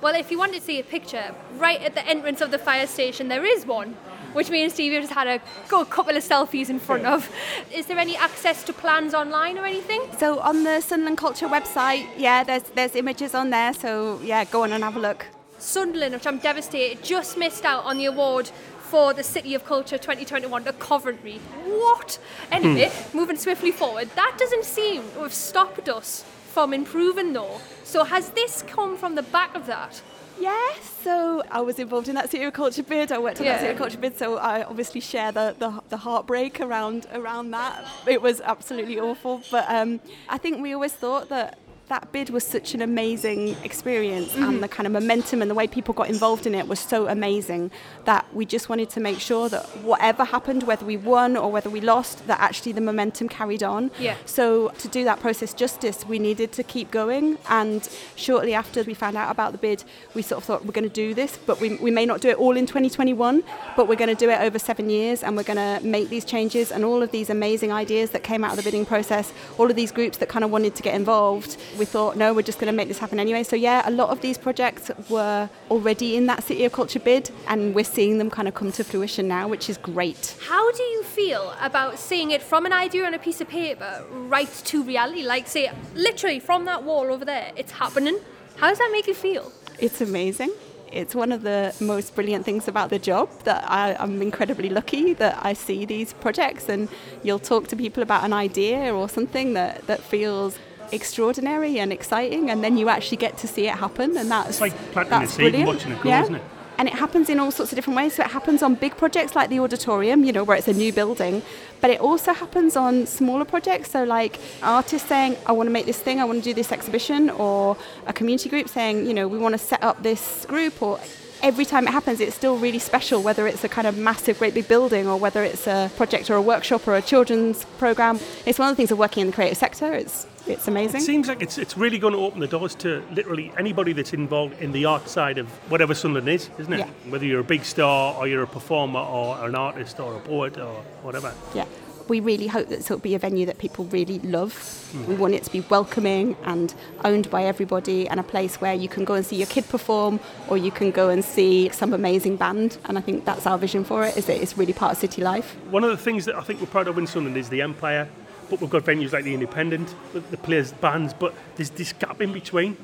Well, 0.00 0.14
if 0.14 0.30
you 0.30 0.38
want 0.38 0.54
to 0.54 0.60
see 0.60 0.78
a 0.78 0.84
picture, 0.84 1.34
right 1.56 1.80
at 1.82 1.94
the 1.94 2.06
entrance 2.06 2.40
of 2.40 2.52
the 2.52 2.58
fire 2.58 2.86
station, 2.86 3.26
there 3.26 3.44
is 3.44 3.66
one, 3.66 3.94
which 4.32 4.48
me 4.48 4.62
and 4.62 4.72
Stevie 4.72 4.94
have 4.94 5.02
just 5.02 5.14
had 5.14 5.26
a 5.26 5.40
good 5.68 5.90
couple 5.90 6.16
of 6.16 6.22
selfies 6.22 6.70
in 6.70 6.78
front 6.78 7.04
of. 7.04 7.28
Is 7.74 7.86
there 7.86 7.98
any 7.98 8.16
access 8.16 8.62
to 8.64 8.72
plans 8.72 9.12
online 9.12 9.58
or 9.58 9.66
anything? 9.66 10.02
So 10.18 10.38
on 10.38 10.62
the 10.62 10.80
Sunderland 10.80 11.18
Culture 11.18 11.48
website, 11.48 12.06
yeah, 12.16 12.44
there's 12.44 12.62
there's 12.76 12.94
images 12.94 13.34
on 13.34 13.50
there. 13.50 13.72
So 13.74 14.20
yeah, 14.22 14.44
go 14.44 14.62
on 14.62 14.72
and 14.72 14.84
have 14.84 14.94
a 14.94 15.00
look. 15.00 15.26
Sunderland, 15.58 16.14
which 16.14 16.26
I'm 16.28 16.38
devastated, 16.38 17.02
just 17.02 17.36
missed 17.36 17.64
out 17.64 17.84
on 17.84 17.98
the 17.98 18.04
award 18.04 18.50
for 18.78 19.12
the 19.12 19.24
City 19.24 19.54
of 19.54 19.64
Culture 19.64 19.98
2021 19.98 20.64
to 20.64 20.72
Coventry. 20.74 21.38
What? 21.64 22.20
Hmm. 22.50 22.54
Anyway, 22.54 22.92
moving 23.12 23.36
swiftly 23.36 23.72
forward, 23.72 24.10
that 24.14 24.36
doesn't 24.38 24.64
seem 24.64 25.02
to 25.14 25.22
have 25.22 25.34
stopped 25.34 25.88
us 25.88 26.24
from 26.58 26.74
improving 26.74 27.32
though. 27.32 27.60
So 27.84 28.02
has 28.02 28.30
this 28.30 28.62
come 28.66 28.96
from 28.96 29.14
the 29.14 29.22
back 29.22 29.54
of 29.54 29.66
that? 29.66 30.02
Yes, 30.40 30.80
so 31.04 31.42
I 31.52 31.60
was 31.60 31.78
involved 31.78 32.08
in 32.08 32.16
that 32.16 32.30
City 32.32 32.42
of 32.44 32.52
Culture 32.52 32.82
bid. 32.82 33.12
I 33.12 33.18
worked 33.18 33.38
on 33.38 33.46
Yeah. 33.46 33.52
that 33.52 33.60
City 33.60 33.72
of 33.74 33.78
Culture 33.78 33.98
bid, 33.98 34.18
so 34.18 34.38
I 34.38 34.64
obviously 34.64 35.00
share 35.00 35.30
the, 35.30 35.54
the, 35.56 35.80
the 35.88 35.96
heartbreak 35.98 36.60
around 36.60 37.06
around 37.12 37.52
that. 37.52 37.84
It 38.08 38.20
was 38.22 38.40
absolutely 38.40 38.98
awful, 38.98 39.40
but 39.52 39.66
um, 39.68 40.00
I 40.28 40.36
think 40.38 40.60
we 40.60 40.72
always 40.72 40.92
thought 40.92 41.28
that 41.28 41.58
that 41.88 42.12
bid 42.12 42.30
was 42.30 42.44
such 42.44 42.74
an 42.74 42.82
amazing 42.82 43.56
experience, 43.64 44.34
and 44.34 44.44
mm-hmm. 44.44 44.60
the 44.60 44.68
kind 44.68 44.86
of 44.86 44.92
momentum 44.92 45.42
and 45.42 45.50
the 45.50 45.54
way 45.54 45.66
people 45.66 45.94
got 45.94 46.08
involved 46.08 46.46
in 46.46 46.54
it 46.54 46.68
was 46.68 46.78
so 46.78 47.08
amazing 47.08 47.70
that 48.04 48.26
we 48.34 48.44
just 48.44 48.68
wanted 48.68 48.90
to 48.90 49.00
make 49.00 49.18
sure 49.18 49.48
that 49.48 49.64
whatever 49.82 50.24
happened, 50.24 50.64
whether 50.64 50.84
we 50.84 50.96
won 50.96 51.36
or 51.36 51.50
whether 51.50 51.70
we 51.70 51.80
lost, 51.80 52.26
that 52.26 52.38
actually 52.40 52.72
the 52.72 52.80
momentum 52.80 53.28
carried 53.28 53.62
on. 53.62 53.90
Yeah. 53.98 54.16
So 54.26 54.68
to 54.68 54.88
do 54.88 55.04
that 55.04 55.20
process 55.20 55.54
justice, 55.54 56.06
we 56.06 56.18
needed 56.18 56.52
to 56.52 56.62
keep 56.62 56.90
going. 56.90 57.38
And 57.48 57.88
shortly 58.16 58.54
after 58.54 58.82
we 58.82 58.94
found 58.94 59.16
out 59.16 59.30
about 59.30 59.52
the 59.52 59.58
bid, 59.58 59.84
we 60.14 60.22
sort 60.22 60.38
of 60.38 60.44
thought 60.44 60.64
we're 60.64 60.72
going 60.72 60.88
to 60.88 60.90
do 60.90 61.14
this, 61.14 61.38
but 61.46 61.60
we, 61.60 61.76
we 61.76 61.90
may 61.90 62.04
not 62.06 62.20
do 62.20 62.28
it 62.28 62.38
all 62.38 62.56
in 62.56 62.66
2021, 62.66 63.42
but 63.76 63.88
we're 63.88 63.96
going 63.96 64.14
to 64.14 64.14
do 64.14 64.30
it 64.30 64.40
over 64.40 64.58
seven 64.58 64.90
years, 64.90 65.22
and 65.22 65.36
we're 65.36 65.42
going 65.42 65.56
to 65.56 65.84
make 65.86 66.08
these 66.08 66.24
changes 66.24 66.70
and 66.70 66.84
all 66.84 67.02
of 67.02 67.10
these 67.10 67.30
amazing 67.30 67.72
ideas 67.72 68.10
that 68.10 68.22
came 68.22 68.44
out 68.44 68.50
of 68.50 68.56
the 68.56 68.62
bidding 68.62 68.84
process, 68.84 69.32
all 69.56 69.70
of 69.70 69.76
these 69.76 69.92
groups 69.92 70.18
that 70.18 70.28
kind 70.28 70.44
of 70.44 70.50
wanted 70.50 70.74
to 70.74 70.82
get 70.82 70.94
involved. 70.94 71.56
We 71.78 71.84
thought, 71.84 72.16
no, 72.16 72.34
we're 72.34 72.42
just 72.42 72.58
going 72.58 72.72
to 72.72 72.76
make 72.76 72.88
this 72.88 72.98
happen 72.98 73.20
anyway. 73.20 73.42
So 73.42 73.56
yeah, 73.56 73.88
a 73.88 73.90
lot 73.90 74.10
of 74.10 74.20
these 74.20 74.36
projects 74.36 74.90
were 75.08 75.48
already 75.70 76.16
in 76.16 76.26
that 76.26 76.42
City 76.42 76.64
of 76.64 76.72
Culture 76.72 76.98
bid, 76.98 77.30
and 77.46 77.74
we're 77.74 77.84
seeing 77.84 78.18
them 78.18 78.30
kind 78.30 78.48
of 78.48 78.54
come 78.54 78.72
to 78.72 78.84
fruition 78.84 79.28
now, 79.28 79.48
which 79.48 79.70
is 79.70 79.78
great. 79.78 80.36
How 80.46 80.72
do 80.72 80.82
you 80.82 81.02
feel 81.04 81.54
about 81.60 81.98
seeing 81.98 82.30
it 82.32 82.42
from 82.42 82.66
an 82.66 82.72
idea 82.72 83.04
on 83.04 83.14
a 83.14 83.18
piece 83.18 83.40
of 83.40 83.48
paper 83.48 84.04
right 84.10 84.52
to 84.66 84.82
reality? 84.82 85.22
Like, 85.22 85.46
say, 85.46 85.70
literally 85.94 86.40
from 86.40 86.64
that 86.64 86.82
wall 86.82 87.12
over 87.12 87.24
there, 87.24 87.52
it's 87.56 87.72
happening. 87.72 88.18
How 88.56 88.68
does 88.68 88.78
that 88.78 88.90
make 88.92 89.06
you 89.06 89.14
feel? 89.14 89.52
It's 89.78 90.00
amazing. 90.00 90.52
It's 90.90 91.14
one 91.14 91.32
of 91.32 91.42
the 91.42 91.74
most 91.80 92.14
brilliant 92.14 92.44
things 92.44 92.66
about 92.66 92.90
the 92.90 92.98
job 92.98 93.28
that 93.44 93.64
I, 93.70 93.94
I'm 93.98 94.22
incredibly 94.22 94.70
lucky 94.70 95.12
that 95.14 95.38
I 95.42 95.52
see 95.52 95.84
these 95.84 96.14
projects 96.14 96.68
and 96.68 96.88
you'll 97.22 97.38
talk 97.38 97.68
to 97.68 97.76
people 97.76 98.02
about 98.02 98.24
an 98.24 98.32
idea 98.32 98.94
or 98.94 99.08
something 99.08 99.52
that, 99.52 99.86
that 99.86 100.00
feels 100.00 100.58
extraordinary 100.92 101.78
and 101.78 101.92
exciting 101.92 102.50
and 102.50 102.62
then 102.64 102.76
you 102.76 102.88
actually 102.88 103.16
get 103.18 103.36
to 103.38 103.46
see 103.46 103.66
it 103.66 103.74
happen 103.76 104.16
and 104.16 104.30
that's 104.30 104.48
It's 104.50 104.60
like 104.60 104.74
planting 104.92 105.10
that's 105.10 105.32
a 105.32 105.34
seed 105.34 105.44
and 105.46 105.52
brilliant. 105.52 105.68
watching 105.76 105.92
it 105.92 106.00
grow, 106.00 106.10
yeah. 106.10 106.22
isn't 106.22 106.34
it? 106.36 106.42
And 106.78 106.86
it 106.86 106.94
happens 106.94 107.28
in 107.28 107.40
all 107.40 107.50
sorts 107.50 107.72
of 107.72 107.76
different 107.76 107.96
ways. 107.96 108.14
So 108.14 108.22
it 108.22 108.30
happens 108.30 108.62
on 108.62 108.76
big 108.76 108.96
projects 108.96 109.34
like 109.34 109.50
the 109.50 109.58
auditorium, 109.58 110.22
you 110.22 110.32
know, 110.32 110.44
where 110.44 110.56
it's 110.56 110.68
a 110.68 110.72
new 110.72 110.92
building, 110.92 111.42
but 111.80 111.90
it 111.90 112.00
also 112.00 112.32
happens 112.32 112.76
on 112.76 113.04
smaller 113.04 113.44
projects. 113.44 113.90
So 113.90 114.04
like 114.04 114.38
artists 114.62 115.08
saying, 115.08 115.36
I 115.44 115.50
want 115.50 115.66
to 115.66 115.72
make 115.72 115.86
this 115.86 115.98
thing, 115.98 116.20
I 116.20 116.24
want 116.24 116.38
to 116.38 116.44
do 116.44 116.54
this 116.54 116.70
exhibition, 116.70 117.30
or 117.30 117.76
a 118.06 118.12
community 118.12 118.48
group 118.48 118.68
saying, 118.68 119.06
you 119.06 119.12
know, 119.12 119.26
we 119.26 119.38
want 119.38 119.54
to 119.54 119.58
set 119.58 119.82
up 119.82 120.04
this 120.04 120.46
group, 120.46 120.80
or 120.80 121.00
every 121.42 121.64
time 121.64 121.88
it 121.88 121.90
happens, 121.90 122.20
it's 122.20 122.36
still 122.36 122.56
really 122.56 122.78
special, 122.78 123.22
whether 123.24 123.48
it's 123.48 123.64
a 123.64 123.68
kind 123.68 123.88
of 123.88 123.98
massive, 123.98 124.38
great 124.38 124.54
big 124.54 124.68
building 124.68 125.08
or 125.08 125.16
whether 125.16 125.42
it's 125.42 125.66
a 125.66 125.90
project 125.96 126.30
or 126.30 126.36
a 126.36 126.42
workshop 126.42 126.86
or 126.86 126.94
a 126.94 127.02
children's 127.02 127.64
program. 127.78 128.20
It's 128.46 128.58
one 128.60 128.68
of 128.68 128.72
the 128.74 128.76
things 128.76 128.92
of 128.92 128.98
working 128.98 129.22
in 129.22 129.26
the 129.28 129.32
creative 129.32 129.58
sector. 129.58 129.92
It's 129.94 130.28
it's 130.48 130.68
amazing. 130.68 131.00
It 131.00 131.04
seems 131.04 131.28
like 131.28 131.42
it's, 131.42 131.58
it's 131.58 131.76
really 131.76 131.98
going 131.98 132.14
to 132.14 132.20
open 132.20 132.40
the 132.40 132.46
doors 132.46 132.74
to 132.76 133.02
literally 133.12 133.52
anybody 133.58 133.92
that's 133.92 134.12
involved 134.12 134.60
in 134.60 134.72
the 134.72 134.84
art 134.84 135.08
side 135.08 135.38
of 135.38 135.48
whatever 135.70 135.94
Sunderland 135.94 136.28
is, 136.28 136.50
isn't 136.58 136.72
it? 136.72 136.80
Yeah. 136.80 136.90
Whether 137.10 137.26
you're 137.26 137.40
a 137.40 137.44
big 137.44 137.64
star 137.64 138.14
or 138.14 138.26
you're 138.26 138.42
a 138.42 138.46
performer 138.46 139.00
or 139.00 139.46
an 139.46 139.54
artist 139.54 140.00
or 140.00 140.16
a 140.16 140.20
poet 140.20 140.58
or 140.58 140.82
whatever. 141.02 141.32
Yeah. 141.54 141.66
We 142.08 142.20
really 142.20 142.46
hope 142.46 142.68
that 142.68 142.78
it'll 142.80 143.00
be 143.00 143.14
a 143.14 143.18
venue 143.18 143.44
that 143.44 143.58
people 143.58 143.84
really 143.84 144.18
love. 144.20 144.54
Mm. 144.94 145.06
We 145.08 145.14
want 145.14 145.34
it 145.34 145.42
to 145.44 145.52
be 145.52 145.60
welcoming 145.60 146.38
and 146.44 146.74
owned 147.04 147.28
by 147.28 147.44
everybody 147.44 148.08
and 148.08 148.18
a 148.18 148.22
place 148.22 148.62
where 148.62 148.72
you 148.72 148.88
can 148.88 149.04
go 149.04 149.12
and 149.12 149.26
see 149.26 149.36
your 149.36 149.46
kid 149.46 149.68
perform 149.68 150.18
or 150.48 150.56
you 150.56 150.70
can 150.70 150.90
go 150.90 151.10
and 151.10 151.22
see 151.22 151.68
some 151.68 151.92
amazing 151.92 152.36
band. 152.36 152.78
And 152.86 152.96
I 152.96 153.02
think 153.02 153.26
that's 153.26 153.46
our 153.46 153.58
vision 153.58 153.84
for 153.84 154.04
it, 154.04 154.16
is 154.16 154.24
that 154.24 154.40
it's 154.40 154.56
really 154.56 154.72
part 154.72 154.92
of 154.92 154.98
city 154.98 155.20
life. 155.20 155.54
One 155.70 155.84
of 155.84 155.90
the 155.90 155.98
things 155.98 156.24
that 156.24 156.34
I 156.34 156.40
think 156.40 156.60
we're 156.62 156.68
proud 156.68 156.88
of 156.88 156.96
in 156.96 157.06
Sunderland 157.06 157.36
is 157.36 157.50
the 157.50 157.60
Empire, 157.60 158.08
but 158.50 158.60
we've 158.60 158.70
got 158.70 158.84
venues 158.84 159.12
like 159.12 159.24
the 159.24 159.34
Independent, 159.34 159.94
the, 160.12 160.20
the 160.20 160.36
players' 160.36 160.72
bands, 160.72 161.12
but 161.14 161.34
there's 161.56 161.70
this 161.70 161.92
gap 161.92 162.20
in 162.20 162.32
between. 162.32 162.76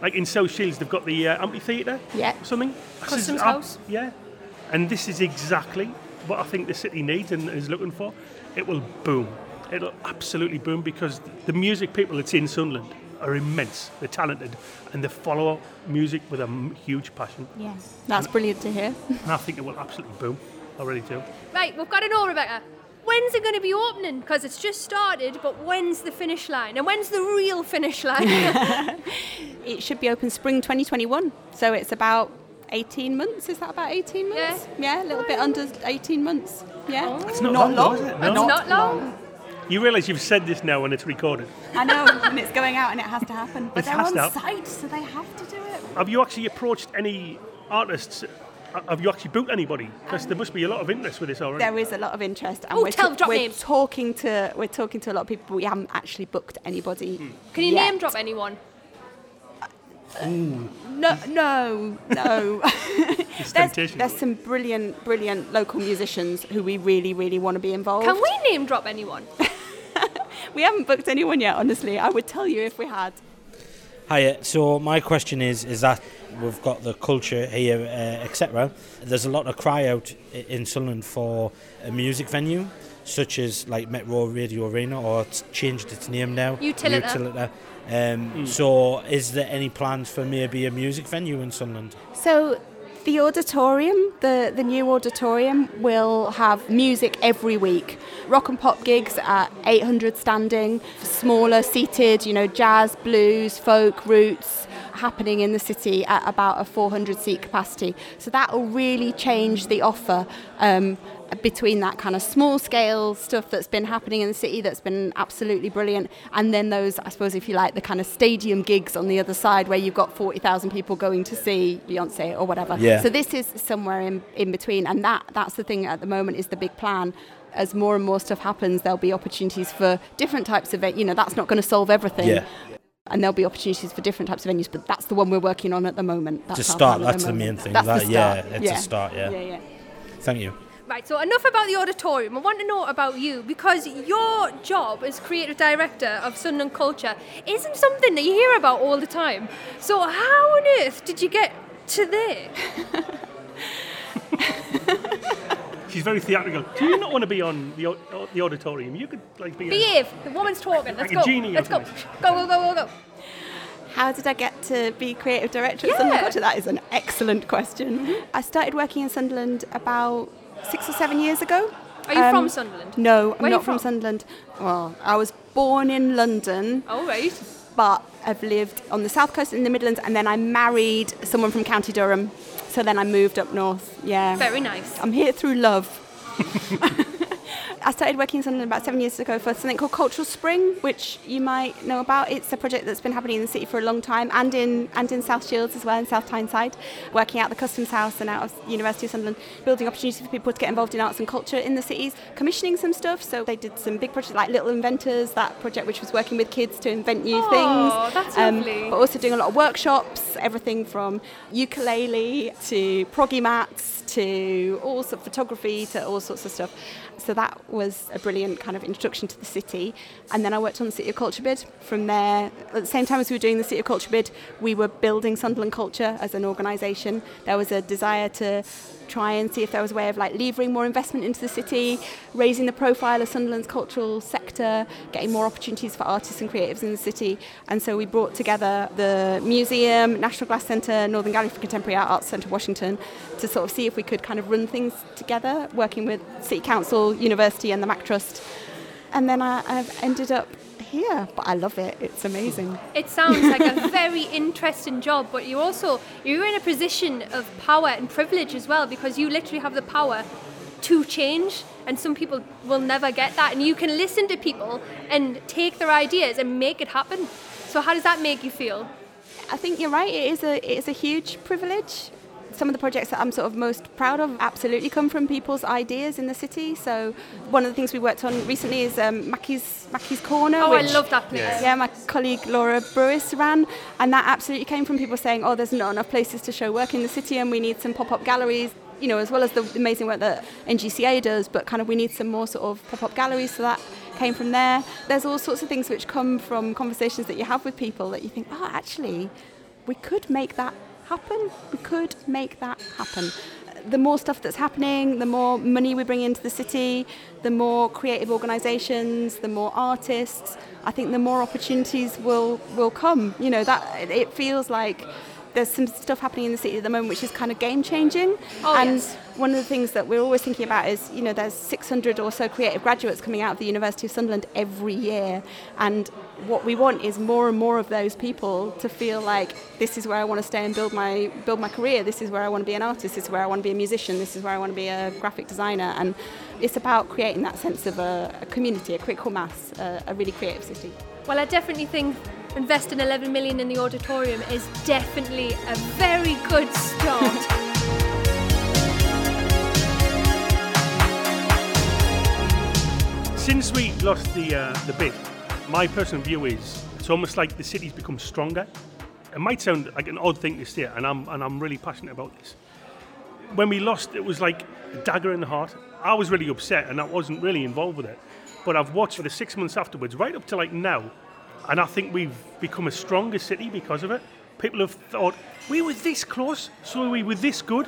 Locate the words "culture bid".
221.16-221.64, 223.86-224.30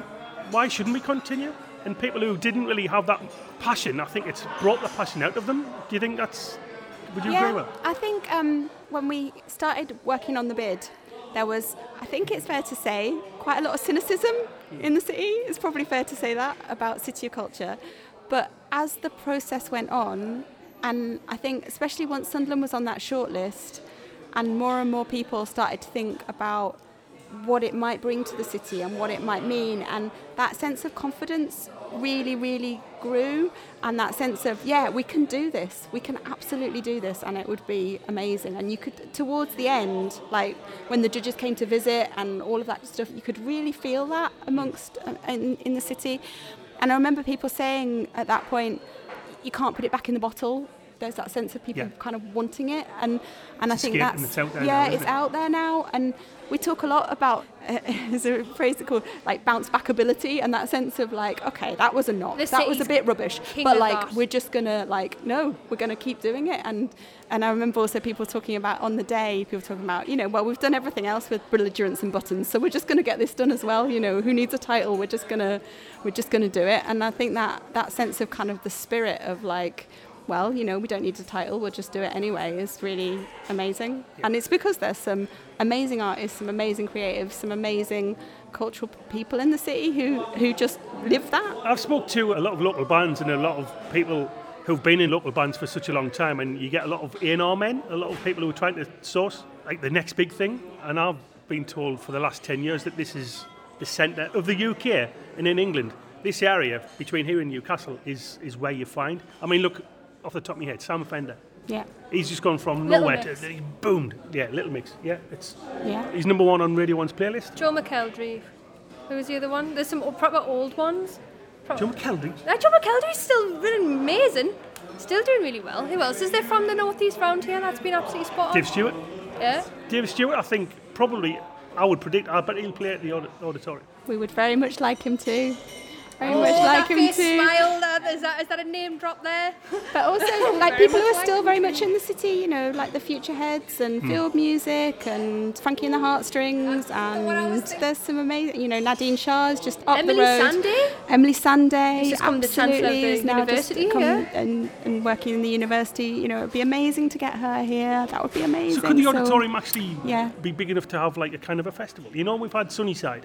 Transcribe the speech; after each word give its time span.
Why 0.50 0.68
shouldn't 0.68 0.94
we 0.94 1.00
continue? 1.00 1.52
And 1.84 1.98
people 1.98 2.20
who 2.20 2.36
didn't 2.36 2.66
really 2.66 2.86
have 2.86 3.06
that 3.06 3.20
passion, 3.60 4.00
I 4.00 4.06
think 4.06 4.26
it's 4.26 4.46
brought 4.60 4.80
the 4.82 4.88
passion 4.88 5.22
out 5.22 5.36
of 5.36 5.46
them. 5.46 5.64
Do 5.88 5.96
you 5.96 6.00
think 6.00 6.16
that's? 6.16 6.58
Would 7.14 7.24
you 7.24 7.36
agree 7.36 7.52
with? 7.52 7.66
that? 7.66 7.80
I 7.86 7.94
think 7.94 8.30
um, 8.32 8.70
when 8.90 9.06
we 9.06 9.32
started 9.46 9.96
working 10.04 10.36
on 10.36 10.48
the 10.48 10.54
bid, 10.54 10.88
there 11.34 11.46
was, 11.46 11.76
I 12.00 12.06
think 12.06 12.30
it's 12.30 12.46
fair 12.46 12.62
to 12.62 12.74
say, 12.74 13.14
quite 13.38 13.58
a 13.58 13.60
lot 13.62 13.74
of 13.74 13.80
cynicism 13.80 14.34
in 14.80 14.94
the 14.94 15.00
city. 15.00 15.22
It's 15.22 15.58
probably 15.58 15.84
fair 15.84 16.04
to 16.04 16.16
say 16.16 16.34
that 16.34 16.56
about 16.68 17.00
city 17.00 17.26
of 17.26 17.32
culture. 17.32 17.76
But 18.28 18.50
as 18.72 18.96
the 18.96 19.10
process 19.10 19.70
went 19.70 19.90
on, 19.90 20.44
and 20.84 21.18
I 21.28 21.38
think 21.38 21.66
especially 21.66 22.04
once 22.04 22.28
Sunderland 22.28 22.60
was 22.60 22.74
on 22.74 22.84
that 22.84 22.98
shortlist, 22.98 23.80
and 24.34 24.58
more 24.58 24.80
and 24.80 24.90
more 24.90 25.06
people 25.06 25.46
started 25.46 25.80
to 25.80 25.88
think 25.88 26.22
about 26.28 26.78
what 27.46 27.64
it 27.64 27.74
might 27.74 28.00
bring 28.00 28.22
to 28.22 28.36
the 28.36 28.44
city 28.44 28.82
and 28.82 28.98
what 28.98 29.10
it 29.10 29.22
might 29.22 29.44
mean. 29.44 29.82
And 29.82 30.10
that 30.36 30.54
sense 30.54 30.84
of 30.84 30.94
confidence 30.94 31.70
really 31.94 32.36
really 32.36 32.82
grew. 33.00 33.50
And 33.82 33.98
that 33.98 34.14
sense 34.14 34.44
of 34.44 34.62
yeah 34.64 34.90
we 34.90 35.02
can 35.02 35.24
do 35.24 35.50
this. 35.50 35.88
We 35.90 36.00
can 36.00 36.18
absolutely 36.26 36.82
do 36.82 37.00
this. 37.00 37.22
And 37.22 37.38
it 37.38 37.48
would 37.48 37.66
be 37.66 37.98
amazing. 38.06 38.54
And 38.56 38.70
you 38.70 38.76
could 38.76 39.14
towards 39.14 39.54
the 39.54 39.68
end 39.68 40.20
like 40.30 40.56
when 40.88 41.00
the 41.00 41.08
judges 41.08 41.34
came 41.34 41.54
to 41.54 41.66
visit 41.66 42.10
and 42.18 42.42
all 42.42 42.60
of 42.60 42.66
that 42.66 42.86
stuff 42.86 43.08
you 43.14 43.22
could 43.22 43.38
really 43.38 43.72
feel 43.72 44.06
that 44.08 44.32
amongst 44.46 44.98
uh, 45.06 45.14
in, 45.28 45.56
in 45.64 45.72
the 45.72 45.80
city. 45.80 46.20
And 46.80 46.92
i 46.92 46.94
remember 46.94 47.22
people 47.22 47.48
saying 47.48 48.08
at 48.14 48.26
that 48.26 48.44
point 48.50 48.82
you 49.44 49.50
can't 49.50 49.76
put 49.76 49.84
it 49.84 49.92
back 49.92 50.08
in 50.08 50.14
the 50.14 50.20
bottle 50.20 50.66
there's 51.04 51.14
that 51.22 51.30
sense 51.30 51.54
of 51.54 51.64
people 51.64 51.82
Yeah. 51.84 51.88
kind 51.98 52.16
of 52.16 52.22
wanting 52.34 52.68
it 52.70 52.86
and 53.00 53.20
and 53.60 53.72
i 53.72 53.76
think 53.76 53.94
escape 53.94 54.00
that's 54.00 54.16
and 54.16 54.24
it's 54.26 54.38
out 54.38 54.52
there 54.54 54.64
yeah 54.64 54.86
now, 54.88 54.92
it's 54.94 55.02
it? 55.02 55.08
out 55.08 55.32
there 55.32 55.48
now 55.48 55.86
and 55.92 56.14
we 56.50 56.58
talk 56.58 56.82
a 56.82 56.86
lot 56.86 57.10
about 57.10 57.44
there's 58.10 58.26
a 58.26 58.44
phrase 58.44 58.76
called 58.86 59.02
like 59.24 59.44
bounce 59.46 59.70
back 59.70 59.88
ability 59.88 60.40
and 60.42 60.52
that 60.52 60.68
sense 60.68 60.98
of 60.98 61.12
like 61.12 61.44
okay 61.46 61.74
that 61.76 61.92
was 61.94 62.08
a 62.08 62.12
knock 62.12 62.36
The 62.38 62.44
that 62.46 62.68
was 62.68 62.80
a 62.80 62.84
bit 62.84 63.06
rubbish 63.06 63.40
but 63.62 63.78
like 63.78 63.98
that. 64.00 64.12
we're 64.14 64.26
just 64.38 64.52
gonna 64.52 64.84
like 64.86 65.24
no 65.24 65.54
we're 65.70 65.78
gonna 65.78 65.96
keep 65.96 66.20
doing 66.20 66.48
it 66.48 66.60
and 66.64 66.90
and 67.30 67.42
I 67.44 67.48
remember 67.48 67.80
also 67.80 67.98
people 68.00 68.26
talking 68.26 68.54
about 68.56 68.80
on 68.82 68.96
the 68.96 69.02
day 69.02 69.46
people 69.50 69.62
talking 69.62 69.84
about 69.84 70.08
you 70.10 70.16
know 70.16 70.28
well 70.28 70.44
we've 70.44 70.58
done 70.58 70.74
everything 70.74 71.06
else 71.06 71.30
with 71.30 71.40
belligerents 71.50 72.02
and 72.02 72.12
buttons 72.12 72.48
so 72.48 72.58
we're 72.58 72.68
just 72.78 72.86
gonna 72.86 73.02
get 73.10 73.18
this 73.18 73.32
done 73.32 73.50
as 73.50 73.64
well 73.64 73.88
you 73.88 73.98
know 73.98 74.20
who 74.20 74.32
needs 74.34 74.52
a 74.52 74.58
title 74.58 74.96
we're 74.98 75.06
just 75.16 75.26
gonna 75.28 75.60
we're 76.04 76.10
just 76.20 76.30
gonna 76.30 76.50
do 76.60 76.62
it 76.76 76.82
and 76.86 77.02
I 77.02 77.10
think 77.10 77.32
that 77.34 77.62
that 77.72 77.90
sense 77.92 78.20
of 78.20 78.28
kind 78.28 78.50
of 78.50 78.62
the 78.62 78.70
spirit 78.70 79.22
of 79.22 79.42
like 79.42 79.88
well, 80.26 80.54
you 80.54 80.64
know, 80.64 80.78
we 80.78 80.88
don't 80.88 81.02
need 81.02 81.18
a 81.20 81.22
title, 81.22 81.60
we'll 81.60 81.70
just 81.70 81.92
do 81.92 82.00
it 82.00 82.14
anyway, 82.14 82.56
is 82.56 82.82
really 82.82 83.18
amazing. 83.48 84.04
And 84.22 84.34
it's 84.34 84.48
because 84.48 84.78
there's 84.78 84.98
some 84.98 85.28
amazing 85.60 86.00
artists, 86.00 86.38
some 86.38 86.48
amazing 86.48 86.88
creatives, 86.88 87.32
some 87.32 87.52
amazing 87.52 88.16
cultural 88.52 88.90
people 89.10 89.40
in 89.40 89.50
the 89.50 89.58
city 89.58 89.90
who, 89.90 90.22
who 90.22 90.54
just 90.54 90.80
live 91.06 91.30
that. 91.30 91.56
I've 91.64 91.80
spoke 91.80 92.08
to 92.08 92.34
a 92.34 92.40
lot 92.40 92.54
of 92.54 92.60
local 92.60 92.84
bands 92.84 93.20
and 93.20 93.30
a 93.30 93.36
lot 93.36 93.58
of 93.58 93.92
people 93.92 94.30
who've 94.64 94.82
been 94.82 95.00
in 95.00 95.10
local 95.10 95.30
bands 95.30 95.58
for 95.58 95.66
such 95.66 95.88
a 95.90 95.92
long 95.92 96.10
time, 96.10 96.40
and 96.40 96.58
you 96.58 96.70
get 96.70 96.84
a 96.84 96.86
lot 96.86 97.02
of 97.02 97.22
A&R 97.22 97.56
men, 97.56 97.82
a 97.90 97.96
lot 97.96 98.10
of 98.10 98.22
people 98.24 98.42
who 98.42 98.50
are 98.50 98.54
trying 98.54 98.74
to 98.76 98.86
source 99.02 99.44
like 99.66 99.80
the 99.80 99.90
next 99.90 100.14
big 100.14 100.32
thing. 100.32 100.62
And 100.82 100.98
I've 100.98 101.18
been 101.48 101.64
told 101.64 102.00
for 102.00 102.12
the 102.12 102.20
last 102.20 102.42
10 102.42 102.62
years 102.62 102.84
that 102.84 102.96
this 102.96 103.14
is 103.14 103.44
the 103.78 103.86
centre 103.86 104.30
of 104.32 104.46
the 104.46 104.66
UK 104.66 105.10
and 105.36 105.46
in 105.46 105.58
England. 105.58 105.92
This 106.22 106.42
area 106.42 106.80
between 106.96 107.26
here 107.26 107.40
and 107.40 107.50
Newcastle 107.50 107.98
is, 108.06 108.38
is 108.42 108.56
where 108.56 108.72
you 108.72 108.86
find. 108.86 109.20
I 109.42 109.46
mean, 109.46 109.60
look 109.60 109.82
off 110.24 110.32
the 110.32 110.40
top 110.40 110.56
of 110.56 110.62
my 110.62 110.68
head, 110.68 110.80
Sam 110.82 111.04
Fender. 111.04 111.36
Yeah, 111.66 111.84
He's 112.10 112.28
just 112.28 112.42
gone 112.42 112.58
from 112.58 112.88
Little 112.88 113.00
nowhere 113.08 113.24
Mix. 113.24 113.40
to 113.40 113.48
he 113.48 113.60
boomed. 113.80 114.14
Yeah, 114.32 114.48
Little 114.52 114.70
Mix. 114.70 114.92
Yeah, 115.02 115.16
it's 115.32 115.56
yeah. 115.84 116.10
he's 116.12 116.26
number 116.26 116.44
one 116.44 116.60
on 116.60 116.74
Radio 116.76 116.96
One's 116.96 117.12
playlist. 117.12 117.54
Joe 117.54 117.72
McElderry. 117.72 118.42
Who 119.08 119.16
was 119.16 119.26
the 119.28 119.36
other 119.36 119.48
one? 119.48 119.74
There's 119.74 119.86
some 119.86 120.02
proper 120.16 120.38
old 120.38 120.76
ones. 120.76 121.18
Pro- 121.64 121.76
John 121.76 121.94
McElderry. 121.94 122.32
Uh, 122.46 122.56
Joe 122.58 122.70
McElderry's 122.70 123.16
still 123.18 123.56
really 123.60 123.84
amazing. 123.94 124.50
Still 124.98 125.22
doing 125.24 125.40
really 125.42 125.60
well. 125.60 125.86
Who 125.86 126.00
else 126.02 126.20
is 126.20 126.30
there 126.30 126.42
from 126.42 126.66
the 126.66 126.74
northeast 126.74 127.18
round 127.18 127.44
here 127.44 127.60
that's 127.60 127.80
been 127.80 127.94
absolutely 127.94 128.24
spot 128.26 128.48
on? 128.48 128.54
Dave 128.54 128.68
Stewart. 128.68 128.94
Yeah. 129.40 129.64
Dave 129.88 130.08
Stewart, 130.08 130.38
I 130.38 130.42
think 130.42 130.70
probably 130.94 131.38
I 131.76 131.84
would 131.86 132.00
predict. 132.00 132.28
I 132.28 132.40
bet 132.42 132.58
he'll 132.58 132.72
play 132.72 132.92
at 132.92 133.02
the 133.02 133.12
auditorium. 133.42 133.86
We 134.06 134.16
would 134.18 134.30
very 134.30 134.54
much 134.54 134.80
like 134.80 135.02
him 135.02 135.16
too. 135.16 135.56
Very 136.18 136.32
Oh, 136.34 136.40
much 136.40 136.50
like 136.50 136.88
that 136.88 136.90
him 136.90 136.98
face 136.98 137.16
too. 137.16 137.34
smile. 137.36 137.80
That, 137.80 138.02
is, 138.14 138.20
that, 138.22 138.40
is 138.42 138.48
that 138.48 138.60
a 138.60 138.64
name 138.64 138.98
drop 138.98 139.22
there? 139.22 139.54
But 139.92 140.04
also, 140.04 140.58
like 140.58 140.76
people 140.76 141.00
who 141.00 141.06
are 141.06 141.22
still 141.22 141.42
very 141.42 141.60
much 141.60 141.82
in 141.82 141.92
the 141.92 142.00
city, 142.00 142.28
you 142.30 142.48
know, 142.48 142.70
like 142.72 142.92
the 142.92 143.00
Future 143.00 143.34
Heads 143.34 143.80
and 143.80 144.00
Hmm. 144.02 144.08
Field 144.08 144.34
Music 144.34 145.06
and 145.06 145.58
Frankie 145.58 145.86
and 145.86 145.94
the 145.94 145.98
Heartstrings, 145.98 146.88
what 146.88 146.96
and 146.96 147.62
thinking. 147.62 147.80
there's 147.80 147.98
some 147.98 148.18
amazing, 148.18 148.60
you 148.60 148.68
know, 148.68 148.78
Nadine 148.80 149.16
Shah's 149.16 149.60
just 149.60 149.80
up 149.86 149.98
Emily 149.98 150.14
the 150.16 150.22
road. 150.22 150.54
Sandé? 150.64 150.90
Emily 151.08 151.34
Sandé, 151.34 152.00
She's 152.02 152.12
become 152.12 152.40
the 152.40 152.48
Chancellor 152.48 152.64
of 152.64 152.84
absolutely, 152.84 153.00
the 153.02 153.08
is 153.08 153.24
now 153.24 153.44
just 153.44 153.70
university, 153.70 153.90
come 153.90 154.02
yeah. 154.02 154.40
and, 154.40 154.70
and 154.84 155.04
working 155.04 155.34
in 155.34 155.42
the 155.42 155.48
university. 155.48 156.06
You 156.06 156.28
know, 156.28 156.38
it'd 156.38 156.52
be 156.52 156.60
amazing 156.60 157.08
to 157.10 157.18
get 157.18 157.34
her 157.34 157.62
here. 157.64 158.06
That 158.10 158.22
would 158.22 158.32
be 158.34 158.42
amazing. 158.42 158.80
So 158.82 158.88
could 158.88 158.96
the 158.96 159.04
So- 159.04 159.10
auditorium 159.16 159.54
actually 159.56 159.96
yeah. 160.04 160.30
be 160.42 160.52
big 160.52 160.70
enough 160.70 160.88
to 160.88 160.98
have 160.98 161.16
like 161.16 161.32
a 161.34 161.38
kind 161.38 161.60
of 161.60 161.66
a 161.66 161.72
festival? 161.72 162.10
You 162.16 162.24
know, 162.24 162.36
we've 162.36 162.52
had 162.52 162.68
Sunniside 162.68 163.22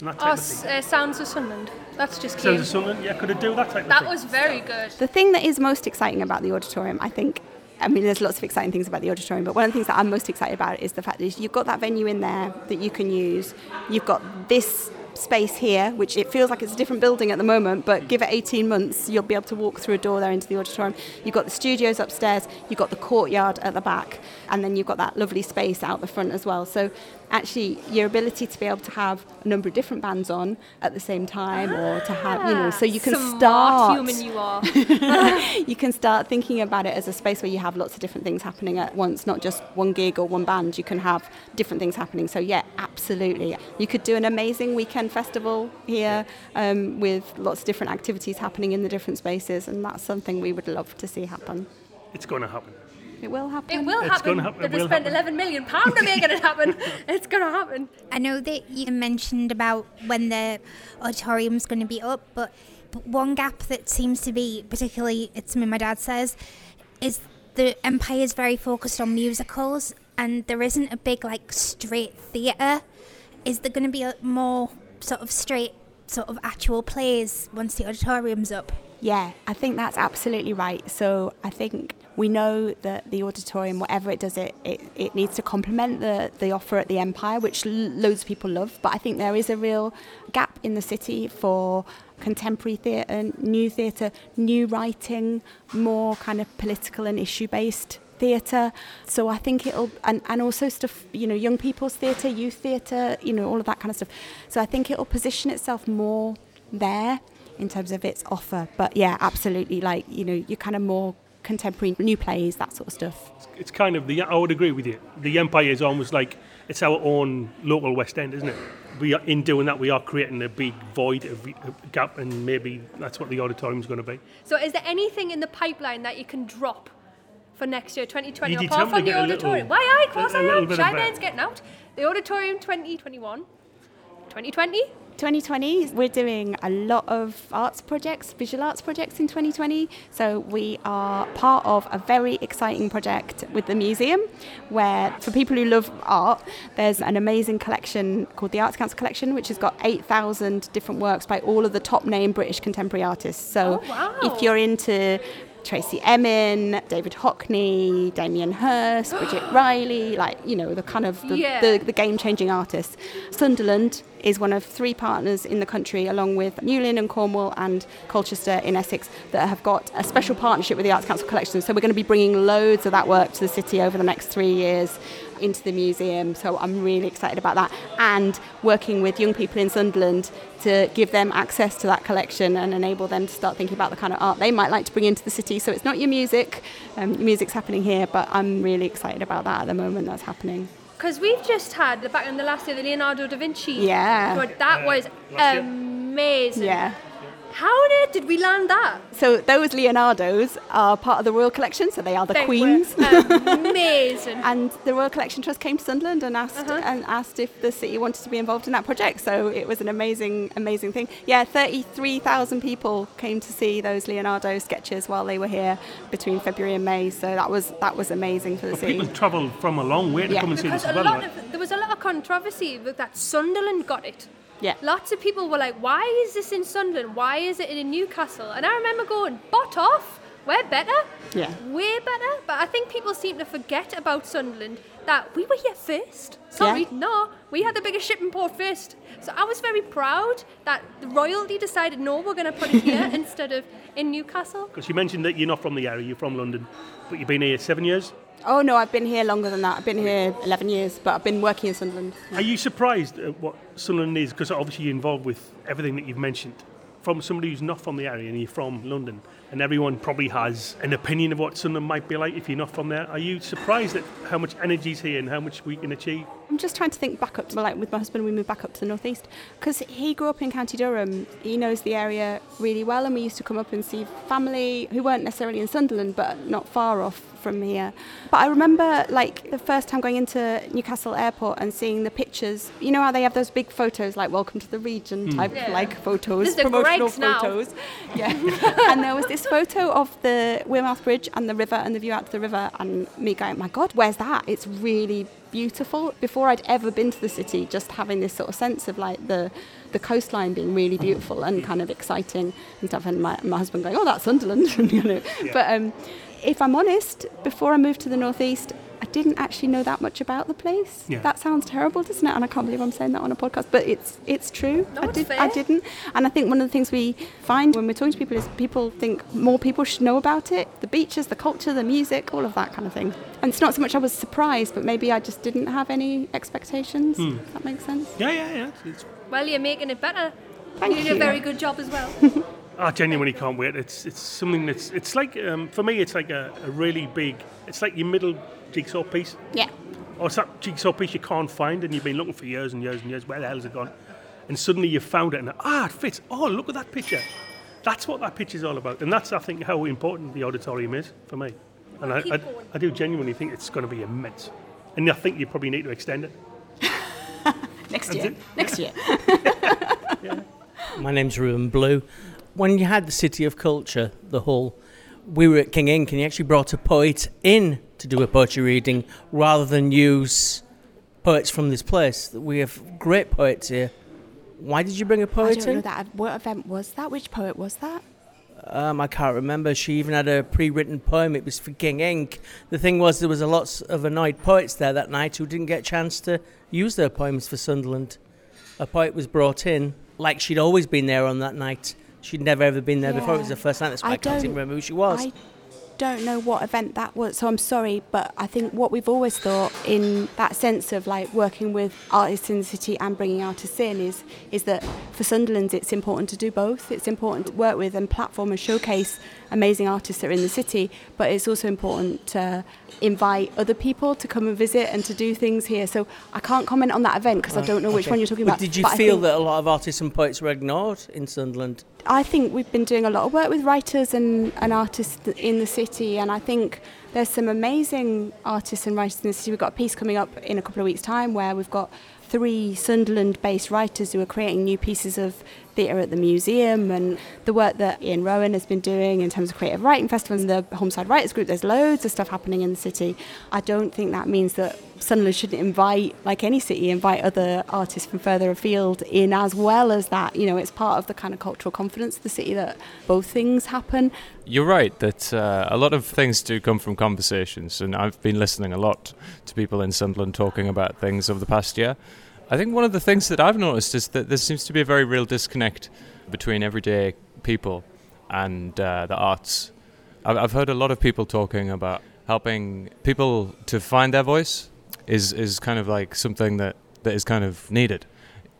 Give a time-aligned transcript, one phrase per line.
[0.00, 0.70] and that type Oh, of thing.
[0.70, 1.70] uh, Sounds of Sunderland.
[1.96, 2.60] That's just Sounds cute.
[2.60, 4.90] of Sunderland, yeah, could it do that type of That was very good.
[4.92, 7.40] The thing that is most exciting about the auditorium, I think,
[7.80, 9.86] I mean, there's lots of exciting things about the auditorium, but one of the things
[9.86, 12.52] that I'm most excited about is the fact that you've got that venue in there
[12.68, 13.54] that you can use.
[13.88, 17.44] You've got this space here, which it feels like it's a different building at the
[17.44, 20.32] moment, but give it 18 months, you'll be able to walk through a door there
[20.32, 20.92] into the auditorium.
[21.24, 24.88] You've got the studios upstairs, you've got the courtyard at the back, and then you've
[24.88, 26.66] got that lovely space out the front as well.
[26.66, 26.90] So
[27.34, 30.94] actually, your ability to be able to have a number of different bands on at
[30.94, 34.38] the same time, or to have, you know, so you can Smart start human you
[34.38, 34.64] are.
[35.66, 38.24] you can start thinking about it as a space where you have lots of different
[38.24, 40.78] things happening at once, not just one gig or one band.
[40.78, 42.28] You can have different things happening.
[42.28, 43.56] So, yeah, absolutely.
[43.78, 48.70] You could do an amazing weekend festival here um, with lots of different activities happening
[48.72, 51.66] in the different spaces, and that's something we would love to see happen.
[52.14, 52.72] It's going to happen.
[53.22, 53.78] It will happen.
[53.80, 54.30] It will It's happen.
[54.36, 55.12] gonna happen, They've it will spent happen.
[55.14, 56.76] 11 million pound to making it happen.
[57.08, 57.88] it's gonna happen.
[58.12, 60.60] I know that you mentioned about when the
[61.00, 62.52] auditorium's going to be up, but,
[62.90, 66.36] but one gap that seems to be particularly, it's something my dad says,
[67.00, 67.20] is
[67.54, 72.82] the Empire's very focused on musicals, and there isn't a big like straight theatre.
[73.44, 75.72] Is there going to be a more sort of straight,
[76.06, 78.72] sort of actual plays once the auditorium's up?
[79.00, 80.88] Yeah, I think that's absolutely right.
[80.90, 85.34] So I think we know that the auditorium, whatever it does, it, it, it needs
[85.36, 88.78] to complement the, the offer at the Empire, which l- loads of people love.
[88.82, 89.92] But I think there is a real
[90.32, 91.84] gap in the city for
[92.20, 98.72] contemporary theatre, new theatre, new writing, more kind of political and issue based theatre.
[99.06, 103.16] So I think it'll, and, and also stuff, you know, young people's theatre, youth theatre,
[103.22, 104.08] you know, all of that kind of stuff.
[104.48, 106.36] So I think it'll position itself more
[106.72, 107.20] there
[107.58, 108.68] in terms of its offer.
[108.76, 112.88] But yeah, absolutely, like, you know, you're kind of more contemporary, new plays, that sort
[112.88, 113.30] of stuff.
[113.56, 114.22] It's kind of the.
[114.22, 114.98] I would agree with you.
[115.18, 116.36] The Empire is almost like
[116.68, 118.56] it's our own local West End, isn't it?
[119.00, 119.78] We are in doing that.
[119.78, 123.40] We are creating a big void, a, v- a gap, and maybe that's what the
[123.40, 124.18] auditorium's going to be.
[124.44, 126.90] So, is there anything in the pipeline that you can drop
[127.54, 129.68] for next year, 2020, You did apart from the get little- auditorium?
[129.68, 130.64] Why, aye, of course a I am.
[130.66, 131.60] bit of Shy a- getting out.
[131.96, 133.44] The auditorium 2021.
[134.30, 134.82] 2020?
[135.16, 139.88] 2020, we're doing a lot of arts projects, visual arts projects in 2020.
[140.10, 144.20] So we are part of a very exciting project with the museum
[144.70, 146.42] where, for people who love art,
[146.76, 151.26] there's an amazing collection called the Arts Council Collection, which has got 8,000 different works
[151.26, 153.44] by all of the top name British contemporary artists.
[153.44, 154.14] So Oh, wow.
[154.22, 155.20] if you're into
[155.64, 161.38] Tracey Emin, David Hockney, Damien Hirst, Bridget Riley, like, you know, the kind of the,
[161.38, 161.60] Yeah.
[161.60, 162.96] the, the game changing artists.
[163.30, 167.84] Sunderland is one of three partners in the country, along with Newlyn and Cornwall and
[168.08, 171.60] Colchester in Essex, that have got a special partnership with the Arts Council Collection.
[171.60, 174.04] So we're going to be bringing loads of that work to the city over the
[174.04, 174.98] next three years
[175.44, 176.34] into the museum.
[176.34, 177.72] So I'm really excited about that.
[177.98, 180.30] And working with young people in Sunderland
[180.62, 183.96] to give them access to that collection and enable them to start thinking about the
[183.96, 185.58] kind of art they might like to bring into the city.
[185.58, 186.62] So it's not your music,
[186.96, 190.22] um, your music's happening here, but I'm really excited about that at the moment that's
[190.22, 190.68] happening.
[190.96, 193.72] Because we've just had the back in the last year the Leonardo da Vinci.
[193.72, 194.34] Yeah.
[194.34, 194.46] tour.
[194.58, 195.60] That was last year.
[195.60, 196.62] amazing.
[196.64, 196.94] Yeah.
[197.54, 198.98] How on earth did we land that?
[199.12, 202.46] So those Leonardos are part of the Royal Collection, so they are the They were
[202.46, 202.94] queens.
[202.98, 204.38] amazing.
[204.50, 206.80] And the Royal Collection Trust came to Sunderland and asked Uh-huh.
[206.84, 209.20] and asked if the city wanted to be involved in that project.
[209.20, 211.06] So it was an amazing, amazing thing.
[211.26, 215.78] Yeah, thirty-three thousand people came to see those Leonardo sketches while they were here
[216.10, 217.10] between February and May.
[217.10, 218.92] So that was that was amazing for the But city.
[218.98, 220.40] people travel from a long way to Yeah.
[220.40, 221.04] come and see this a as well.
[221.04, 221.50] lot right?
[221.52, 224.26] there was a lot of controversy with that Sunderland got it.
[224.60, 224.74] Yeah.
[224.82, 227.14] Lots of people were like, why is this in Sunderland?
[227.16, 228.50] Why is it in Newcastle?
[228.50, 230.92] And I remember going, bot off, we're better.
[231.34, 231.52] Yeah.
[231.66, 232.32] We're better.
[232.46, 236.38] But I think people seem to forget about Sunderland that we were here first.
[236.50, 236.88] Sorry, Yeah.
[236.92, 238.96] no, we had the biggest shipping port first.
[239.20, 242.82] So I was very proud that the royalty decided, no, we're going to put it
[242.84, 243.64] here instead of
[243.96, 244.66] in Newcastle.
[244.68, 246.66] Because you mentioned that you're not from the area, you're from London,
[247.10, 248.12] but you've been here seven years.
[248.46, 249.78] Oh no, I've been here longer than that.
[249.78, 252.12] I've been here eleven years, but I've been working in Sunderland.
[252.32, 254.32] Are you surprised at what Sunderland is?
[254.32, 256.54] Because obviously you're involved with everything that you've mentioned.
[257.00, 260.76] From somebody who's not from the area and you're from London, and everyone probably has
[260.82, 263.08] an opinion of what Sunderland might be like if you're not from there.
[263.08, 266.26] Are you surprised at how much energy's here and how much we can achieve?
[266.50, 268.24] I'm just trying to think back up to like with my husband.
[268.24, 269.26] We moved back up to the northeast
[269.58, 271.26] because he grew up in County Durham.
[271.42, 274.88] He knows the area really well, and we used to come up and see family
[274.90, 277.92] who weren't necessarily in Sunderland, but not far off from here.
[278.30, 282.72] But I remember like the first time going into Newcastle Airport and seeing the pictures.
[282.80, 285.38] You know how they have those big photos, like "Welcome to the Region" hmm.
[285.38, 285.70] type Yeah.
[285.70, 287.40] like photos, There's promotional Greggs now.
[287.40, 287.74] photos.
[288.16, 288.30] Yeah,
[288.90, 292.12] and there was this photo of the Wearmouth Bridge and the river and the view
[292.12, 294.44] out to the river, and me going, "My God, where's that?
[294.46, 298.54] It's really beautiful." Before I'd ever been to the city, just having this sort of
[298.54, 299.50] sense of like the
[299.90, 303.82] the coastline being really beautiful and kind of exciting and stuff, and my, my husband
[303.82, 305.20] going, "Oh, that's Sunderland," you know.
[305.52, 305.92] But um,
[306.44, 310.20] if I'm honest, before I moved to the northeast, I didn't actually know that much
[310.20, 311.04] about the place.
[311.08, 311.20] Yeah.
[311.20, 312.34] That sounds terrible, doesn't it?
[312.34, 314.86] And I can't believe I'm saying that on a podcast, but it's it's true.
[314.94, 315.40] No, I did fair.
[315.40, 315.84] I didn't.
[316.14, 318.48] And I think one of the things we find when we're talking to people is
[318.56, 320.68] people think more people should know about it.
[320.80, 323.12] The beaches, the culture, the music, all of that kind of thing.
[323.42, 326.28] And it's not so much I was surprised, but maybe I just didn't have any
[326.32, 327.16] expectations.
[327.18, 327.36] Hmm.
[327.38, 328.08] Does that make sense?
[328.18, 328.70] Yeah, yeah, yeah.
[328.86, 330.32] It's, Well, you're making it better.
[330.76, 331.22] Thank You're doing you.
[331.22, 332.10] a very good job as well.
[332.78, 333.76] I genuinely can't wait.
[333.76, 337.36] It's it's something that's it's like um, for me it's like a, a really big.
[337.66, 338.36] It's like your middle
[338.72, 339.68] jigsaw piece, Yeah.
[340.18, 342.82] or it's that jigsaw piece you can't find and you've been looking for years and
[342.82, 343.26] years and years.
[343.28, 343.90] Where the hell has it gone?
[344.48, 346.20] And suddenly you found it and ah, it fits.
[346.30, 347.20] Oh, look at that picture.
[347.82, 351.12] That's what that picture's all about, and that's I think how important the auditorium is
[351.26, 351.54] for me.
[352.00, 352.40] And I, I.
[352.74, 354.50] I do genuinely think it's going to be immense.
[354.96, 356.32] And I think you probably need to extend it.
[357.90, 358.34] Next year.
[358.56, 358.90] Next year.
[360.98, 362.02] My name's Ruben Blue.
[362.54, 364.78] When you had the City of Culture, the Hall,
[365.26, 368.28] we were at King Ink and you actually brought a poet in to do a
[368.28, 370.62] poetry reading rather than use
[371.24, 372.32] poets from this place.
[372.32, 373.90] We have great poets here.
[374.60, 376.14] Why did you bring a poet I don't know that.
[376.14, 377.10] What event was that?
[377.10, 378.04] Which poet was that?
[378.68, 379.74] Um, I can't remember.
[379.74, 381.34] She even had a pre-written poem.
[381.34, 382.40] It was for King Ink.
[382.70, 385.66] The thing was, there was a lot of annoyed poets there that night who didn't
[385.66, 386.40] get a chance to
[386.70, 388.18] use their poems for Sunderland.
[388.78, 391.96] A poet was brought in, like she'd always been there on that night.
[392.24, 393.34] She'd never ever been there before.
[393.34, 393.90] It was the first night.
[393.90, 395.26] That's why I, I can't remember who she was.
[395.26, 395.32] I
[395.98, 399.38] don't know what event that was, so I'm sorry, but I think what we've always
[399.38, 403.78] thought in that sense of like working with artists in the city and bringing artists
[403.80, 406.90] in is is that for Sunderland it's important to do both.
[406.90, 409.18] It's important to work with and platform and showcase
[409.50, 412.64] amazing artists that are in the city, but it's also important to
[413.00, 415.86] invite other people to come and visit and to do things here.
[415.86, 418.44] So I can't comment on that event because I don't know which one you're talking
[418.44, 418.60] But about.
[418.60, 421.84] Did you feel that a lot of artists and poets were ignored in Sunderland?
[422.06, 425.58] I think we've been doing a lot of work with writers and, and artists in
[425.58, 425.83] the city,
[426.18, 426.80] and I think
[427.12, 429.50] there's some amazing artists and writers in the city.
[429.50, 431.90] We've got a piece coming up in a couple of weeks' time where we've got
[432.28, 435.42] three Sunderland based writers who are creating new pieces of
[435.74, 439.50] theatre at the museum and the work that Ian Rowan has been doing in terms
[439.50, 441.48] of creative writing festivals and the Homeside Writers Group.
[441.48, 443.16] There's loads of stuff happening in the city.
[443.52, 448.08] I don't think that means that Sunderland shouldn't invite, like any city, invite other artists
[448.08, 450.36] from further afield in as well as that.
[450.36, 453.26] You know, it's part of the kind of cultural confidence of the city that both
[453.26, 454.12] things happen.
[454.46, 458.38] You're right that uh, a lot of things do come from conversations, and I've been
[458.38, 459.12] listening a lot
[459.46, 461.96] to people in Sunderland talking about things over the past year.
[462.54, 464.80] I think one of the things that I've noticed is that there seems to be
[464.80, 465.90] a very real disconnect
[466.30, 467.82] between everyday people
[468.30, 469.72] and uh, the arts.
[470.24, 474.70] I've, I've heard a lot of people talking about helping people to find their voice
[475.08, 478.06] is, is kind of like something that, that is kind of needed.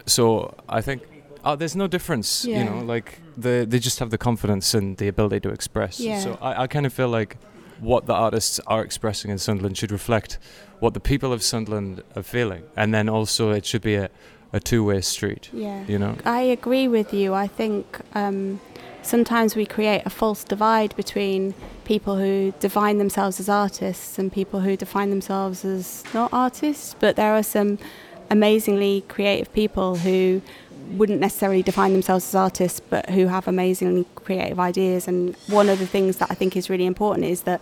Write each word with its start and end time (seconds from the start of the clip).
So 0.06 0.56
I 0.68 0.80
think 0.80 1.02
oh, 1.44 1.54
there's 1.54 1.76
no 1.76 1.86
difference, 1.86 2.44
you 2.44 2.64
know, 2.64 2.80
like 2.80 3.20
the, 3.36 3.64
they 3.68 3.78
just 3.78 4.00
have 4.00 4.10
the 4.10 4.18
confidence 4.18 4.74
and 4.74 4.96
the 4.96 5.06
ability 5.06 5.38
to 5.40 5.50
express. 5.50 6.00
Yeah. 6.00 6.18
So 6.18 6.36
I, 6.42 6.64
I 6.64 6.66
kind 6.66 6.84
of 6.84 6.92
feel 6.92 7.10
like 7.10 7.36
what 7.84 8.06
the 8.06 8.14
artists 8.14 8.60
are 8.66 8.82
expressing 8.82 9.30
in 9.30 9.38
Sunderland 9.38 9.76
should 9.76 9.92
reflect 9.92 10.38
what 10.80 10.94
the 10.94 11.00
people 11.00 11.32
of 11.32 11.42
Sunderland 11.42 12.02
are 12.16 12.22
feeling, 12.22 12.64
and 12.76 12.92
then 12.92 13.08
also 13.08 13.50
it 13.50 13.64
should 13.64 13.82
be 13.82 13.94
a, 13.94 14.10
a 14.52 14.60
two-way 14.60 15.00
street. 15.00 15.50
Yeah. 15.52 15.84
You 15.86 15.98
know. 15.98 16.16
I 16.24 16.40
agree 16.40 16.88
with 16.88 17.12
you. 17.14 17.34
I 17.34 17.46
think 17.46 18.00
um, 18.14 18.60
sometimes 19.02 19.54
we 19.54 19.66
create 19.66 20.02
a 20.04 20.10
false 20.10 20.44
divide 20.44 20.96
between 20.96 21.54
people 21.84 22.16
who 22.16 22.52
define 22.60 22.98
themselves 22.98 23.38
as 23.40 23.48
artists 23.48 24.18
and 24.18 24.32
people 24.32 24.60
who 24.60 24.76
define 24.76 25.10
themselves 25.10 25.64
as 25.64 26.04
not 26.14 26.32
artists. 26.32 26.96
But 26.98 27.16
there 27.16 27.34
are 27.34 27.42
some 27.42 27.78
amazingly 28.30 29.04
creative 29.08 29.52
people 29.52 29.96
who 29.96 30.40
wouldn't 30.90 31.20
necessarily 31.20 31.62
define 31.62 31.92
themselves 31.92 32.26
as 32.28 32.34
artists 32.34 32.80
but 32.80 33.10
who 33.10 33.26
have 33.26 33.48
amazingly 33.48 34.06
creative 34.14 34.60
ideas. 34.60 35.08
And 35.08 35.36
one 35.48 35.68
of 35.68 35.78
the 35.78 35.86
things 35.86 36.18
that 36.18 36.30
I 36.30 36.34
think 36.34 36.56
is 36.56 36.70
really 36.70 36.86
important 36.86 37.26
is 37.26 37.42
that 37.42 37.60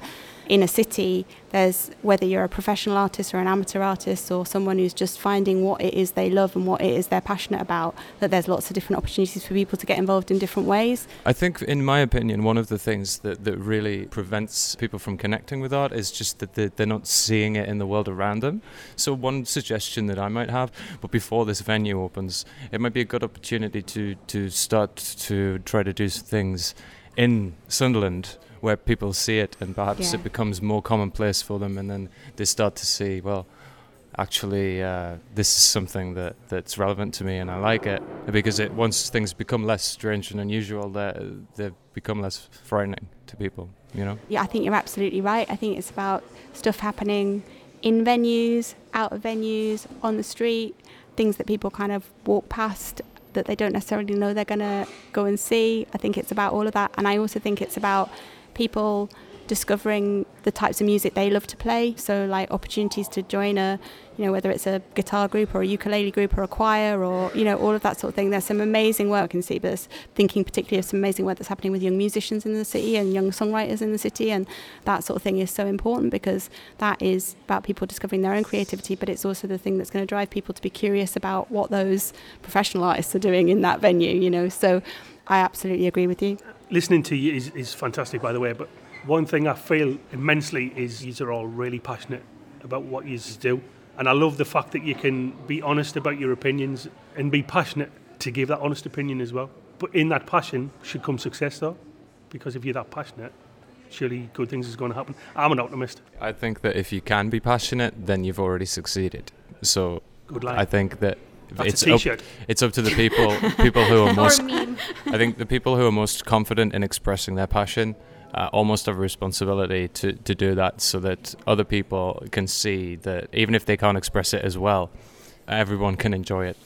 in 0.48 0.62
a 0.62 0.68
city 0.68 1.24
there's 1.50 1.90
whether 2.02 2.24
you're 2.24 2.44
a 2.44 2.48
professional 2.48 2.96
artist 2.96 3.34
or 3.34 3.38
an 3.38 3.46
amateur 3.46 3.82
artist 3.82 4.30
or 4.30 4.44
someone 4.46 4.78
who's 4.78 4.94
just 4.94 5.20
finding 5.20 5.62
what 5.64 5.80
it 5.80 5.94
is 5.94 6.12
they 6.12 6.30
love 6.30 6.56
and 6.56 6.66
what 6.66 6.80
it 6.80 6.92
is 6.92 7.08
they're 7.08 7.20
passionate 7.20 7.60
about 7.60 7.94
that 8.20 8.30
there's 8.30 8.48
lots 8.48 8.70
of 8.70 8.74
different 8.74 8.96
opportunities 8.98 9.44
for 9.44 9.54
people 9.54 9.76
to 9.78 9.86
get 9.86 9.98
involved 9.98 10.30
in 10.30 10.38
different 10.38 10.68
ways 10.68 11.06
I 11.24 11.32
think, 11.32 11.62
in 11.62 11.84
my 11.84 12.00
opinion, 12.00 12.42
one 12.42 12.58
of 12.58 12.68
the 12.68 12.78
things 12.78 13.18
that, 13.18 13.44
that 13.44 13.56
really 13.56 14.06
prevents 14.06 14.74
people 14.74 14.98
from 14.98 15.16
connecting 15.16 15.60
with 15.60 15.72
art 15.72 15.92
is 15.92 16.10
just 16.10 16.38
that 16.40 16.54
they- 16.54 16.68
they're 16.68 16.86
not 16.86 17.06
seeing 17.06 17.56
it 17.56 17.68
in 17.68 17.78
the 17.78 17.86
world 17.86 18.08
around 18.08 18.40
them. 18.42 18.62
So, 18.96 19.12
one 19.14 19.44
suggestion 19.44 20.06
that 20.06 20.18
I 20.18 20.28
might 20.28 20.50
have, 20.50 20.70
but 21.00 21.10
before 21.10 21.44
this 21.44 21.60
venue 21.60 22.00
opens, 22.02 22.44
it 22.72 22.80
might 22.80 22.92
be 22.92 23.00
a 23.00 23.04
good 23.04 23.22
opportunity 23.22 23.82
to, 23.82 24.14
to 24.28 24.50
start 24.50 24.96
to 24.96 25.58
try 25.60 25.82
to 25.82 25.92
do 25.92 26.08
things 26.08 26.74
in 27.16 27.54
Sunderland 27.68 28.36
where 28.62 28.76
people 28.76 29.12
see 29.12 29.38
it 29.40 29.56
and 29.60 29.74
perhaps 29.74 30.12
Yeah. 30.12 30.18
it 30.20 30.22
becomes 30.24 30.62
more 30.62 30.80
commonplace 30.80 31.42
for 31.42 31.58
them 31.58 31.76
and 31.78 31.90
then 31.90 32.08
they 32.36 32.44
start 32.46 32.76
to 32.76 32.86
see, 32.86 33.20
well, 33.20 33.44
actually 34.18 34.82
uh, 34.82 35.16
this 35.34 35.48
is 35.48 35.64
something 35.64 36.14
that, 36.14 36.36
that's 36.48 36.78
relevant 36.78 37.12
to 37.14 37.24
me 37.24 37.38
and 37.38 37.50
I 37.50 37.58
like 37.58 37.86
it. 37.86 38.02
Because 38.30 38.58
it 38.60 38.72
once 38.72 39.10
things 39.10 39.32
become 39.32 39.64
less 39.64 39.82
strange 39.84 40.30
and 40.30 40.40
unusual 40.40 40.88
they 40.90 41.12
they 41.56 41.70
become 41.94 42.20
less 42.22 42.48
frightening 42.64 43.08
to 43.26 43.36
people 43.36 43.68
you 43.94 44.04
know? 44.04 44.16
Yeah 44.28 44.42
I 44.42 44.46
think 44.46 44.64
you're 44.64 44.74
absolutely 44.74 45.20
right. 45.20 45.46
I 45.50 45.56
think 45.56 45.76
it's 45.78 45.90
about 45.90 46.22
stuff 46.52 46.78
happening 46.78 47.42
in 47.82 48.04
venues 48.04 48.74
out 48.94 49.12
of 49.12 49.22
venues 49.22 49.86
on 50.02 50.16
the 50.18 50.22
street 50.22 50.74
things 51.16 51.36
that 51.38 51.46
people 51.46 51.70
kind 51.70 51.92
of 51.92 52.02
walk 52.26 52.48
past 52.48 53.02
that 53.32 53.46
they 53.46 53.56
don't 53.56 53.72
necessarily 53.72 54.14
know 54.14 54.32
they're 54.34 54.44
going 54.44 54.58
to 54.60 54.86
go 55.12 55.24
and 55.24 55.40
see. 55.40 55.86
I 55.94 55.98
think 55.98 56.16
it's 56.18 56.30
about 56.30 56.52
all 56.52 56.66
of 56.66 56.74
that 56.74 56.90
and 56.96 57.08
I 57.08 57.16
also 57.16 57.40
think 57.40 57.60
it's 57.62 57.76
about 57.78 58.10
people 58.54 59.10
discovering 59.46 60.24
the 60.44 60.50
types 60.50 60.80
of 60.80 60.86
music 60.86 61.14
they 61.14 61.28
love 61.28 61.46
to 61.46 61.56
play. 61.56 61.94
So 61.96 62.24
like 62.24 62.50
opportunities 62.50 63.08
to 63.08 63.22
join 63.22 63.58
a 63.58 63.78
you 64.16 64.24
know 64.24 64.32
whether 64.32 64.50
it's 64.50 64.66
a 64.66 64.82
guitar 64.94 65.26
group 65.26 65.54
or 65.54 65.62
a 65.62 65.66
ukulele 65.66 66.10
group 66.10 66.36
or 66.36 66.42
a 66.42 66.48
choir 66.48 67.02
or 67.02 67.30
you 67.34 67.44
know 67.44 67.56
all 67.56 67.72
of 67.72 67.82
that 67.82 67.98
sort 67.98 68.10
of 68.10 68.14
thing. 68.14 68.30
There's 68.30 68.44
some 68.44 68.60
amazing 68.60 69.10
work 69.10 69.34
in 69.34 69.40
the 69.40 69.42
city 69.42 69.58
there's 69.58 69.88
thinking 70.14 70.44
particularly 70.44 70.78
of 70.78 70.84
some 70.86 71.00
amazing 71.00 71.26
work 71.26 71.38
that's 71.38 71.48
happening 71.48 71.72
with 71.72 71.82
young 71.82 71.98
musicians 71.98 72.46
in 72.46 72.54
the 72.54 72.64
city 72.64 72.96
and 72.96 73.12
young 73.12 73.30
songwriters 73.30 73.82
in 73.82 73.92
the 73.92 73.98
city 73.98 74.30
and 74.30 74.46
that 74.84 75.04
sort 75.04 75.16
of 75.16 75.22
thing 75.22 75.38
is 75.38 75.50
so 75.50 75.66
important 75.66 76.10
because 76.10 76.48
that 76.78 77.00
is 77.02 77.36
about 77.44 77.62
people 77.62 77.86
discovering 77.86 78.22
their 78.22 78.34
own 78.34 78.44
creativity 78.44 78.94
but 78.94 79.08
it's 79.08 79.24
also 79.24 79.46
the 79.46 79.58
thing 79.58 79.76
that's 79.76 79.90
going 79.90 80.02
to 80.02 80.06
drive 80.06 80.30
people 80.30 80.54
to 80.54 80.62
be 80.62 80.70
curious 80.70 81.16
about 81.16 81.50
what 81.50 81.70
those 81.70 82.12
professional 82.42 82.84
artists 82.84 83.14
are 83.14 83.18
doing 83.30 83.48
in 83.48 83.60
that 83.62 83.80
venue 83.80 84.14
you 84.14 84.30
know? 84.30 84.48
So 84.48 84.82
I 85.26 85.38
absolutely 85.38 85.86
agree 85.86 86.06
with 86.06 86.22
you 86.22 86.38
Listening 86.72 87.02
to 87.02 87.14
you 87.14 87.34
is, 87.34 87.50
is 87.50 87.74
fantastic, 87.74 88.22
by 88.22 88.32
the 88.32 88.40
way, 88.40 88.54
but 88.54 88.68
One 89.04 89.26
thing 89.26 89.48
I 89.48 89.54
feel 89.54 89.98
immensely 90.12 90.72
is 90.76 91.04
you 91.04 91.26
are 91.26 91.32
all 91.32 91.46
really 91.46 91.80
passionate 91.80 92.22
about 92.62 92.84
what 92.84 93.04
you 93.04 93.18
do. 93.40 93.60
And 93.98 94.08
I 94.08 94.12
love 94.12 94.36
the 94.38 94.44
fact 94.44 94.70
that 94.72 94.84
you 94.84 94.94
can 94.94 95.32
be 95.48 95.60
honest 95.60 95.96
about 95.96 96.20
your 96.20 96.30
opinions 96.30 96.86
and 97.16 97.30
be 97.30 97.42
passionate 97.42 97.90
to 98.20 98.30
give 98.30 98.46
that 98.48 98.60
honest 98.60 98.86
opinion 98.86 99.20
as 99.20 99.32
well. 99.32 99.50
But 99.80 99.92
in 99.92 100.08
that 100.10 100.26
passion 100.26 100.70
should 100.84 101.02
come 101.02 101.18
success 101.18 101.58
though. 101.58 101.76
Because 102.30 102.54
if 102.54 102.64
you're 102.64 102.74
that 102.74 102.92
passionate, 102.92 103.32
surely 103.90 104.30
good 104.34 104.48
things 104.48 104.68
is 104.68 104.76
going 104.76 104.92
to 104.92 104.96
happen. 104.96 105.16
I'm 105.34 105.50
an 105.50 105.58
optimist. 105.58 106.00
I 106.20 106.30
think 106.30 106.60
that 106.60 106.76
if 106.76 106.92
you 106.92 107.00
can 107.00 107.28
be 107.28 107.40
passionate, 107.40 108.06
then 108.06 108.22
you've 108.22 108.40
already 108.40 108.66
succeeded. 108.66 109.32
So. 109.62 110.02
I 110.46 110.64
think 110.64 111.00
that 111.00 111.18
That's 111.56 111.84
it's 111.84 112.06
a 112.06 112.12
up, 112.12 112.20
it's 112.48 112.62
up 112.62 112.72
to 112.72 112.82
the 112.82 112.90
people 112.90 113.36
people 113.56 113.84
who 113.84 114.04
are 114.04 114.14
most 114.24 114.40
a 114.40 114.42
meme. 114.42 114.76
I 115.06 115.18
think 115.18 115.38
the 115.38 115.46
people 115.46 115.76
who 115.76 115.86
are 115.86 115.92
most 115.92 116.24
confident 116.24 116.74
in 116.74 116.82
expressing 116.82 117.34
their 117.34 117.46
passion 117.46 117.96
uh, 118.34 118.48
almost 118.52 118.86
have 118.86 118.96
a 118.96 119.00
responsibility 119.00 119.88
to, 119.88 120.12
to 120.12 120.34
do 120.34 120.54
that 120.54 120.80
so 120.80 120.98
that 121.00 121.34
other 121.46 121.64
people 121.64 122.22
can 122.30 122.46
see 122.46 122.96
that 122.96 123.28
even 123.32 123.54
if 123.54 123.64
they 123.66 123.76
can't 123.76 123.98
express 123.98 124.32
it 124.32 124.42
as 124.42 124.56
well, 124.56 124.90
everyone 125.46 125.96
can 125.96 126.14
enjoy 126.14 126.46
it 126.46 126.56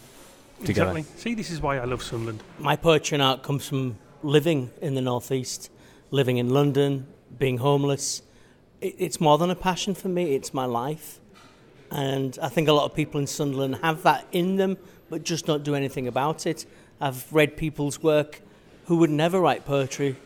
together. 0.65 0.97
Exactly. 0.99 1.21
See, 1.21 1.35
this 1.35 1.51
is 1.51 1.61
why 1.61 1.79
I 1.79 1.85
love 1.85 2.03
Sunderland. 2.03 2.43
My 2.59 2.77
poetry 2.77 3.17
and 3.17 3.23
art 3.23 3.43
comes 3.43 3.69
from 3.69 3.99
living 4.23 4.71
in 4.81 4.95
the 4.95 5.01
northeast, 5.01 5.71
living 6.11 6.37
in 6.37 6.51
London, 6.51 7.07
being 7.39 7.59
homeless. 7.59 8.23
It, 8.81 8.95
it's 8.99 9.21
more 9.21 9.39
than 9.39 9.51
a 9.51 9.57
passion 9.57 9.95
for 9.95 10.09
me; 10.09 10.35
it's 10.35 10.55
my 10.55 10.65
life, 10.65 11.21
and 11.91 12.39
I 12.43 12.49
think 12.49 12.69
a 12.69 12.73
lot 12.73 12.85
of 12.85 12.95
people 12.95 13.21
in 13.21 13.27
Sunderland 13.27 13.77
have 13.77 14.03
that 14.03 14.27
in 14.33 14.57
them, 14.57 14.77
but 15.09 15.23
just 15.23 15.47
don't 15.47 15.63
do 15.63 15.75
anything 15.75 16.07
about 16.07 16.47
it. 16.47 16.67
I've 17.01 17.33
read 17.33 17.57
people's 17.57 18.03
work 18.03 18.41
who 18.87 18.97
would 18.97 19.11
never 19.11 19.41
write 19.41 19.65
poetry, 19.65 20.17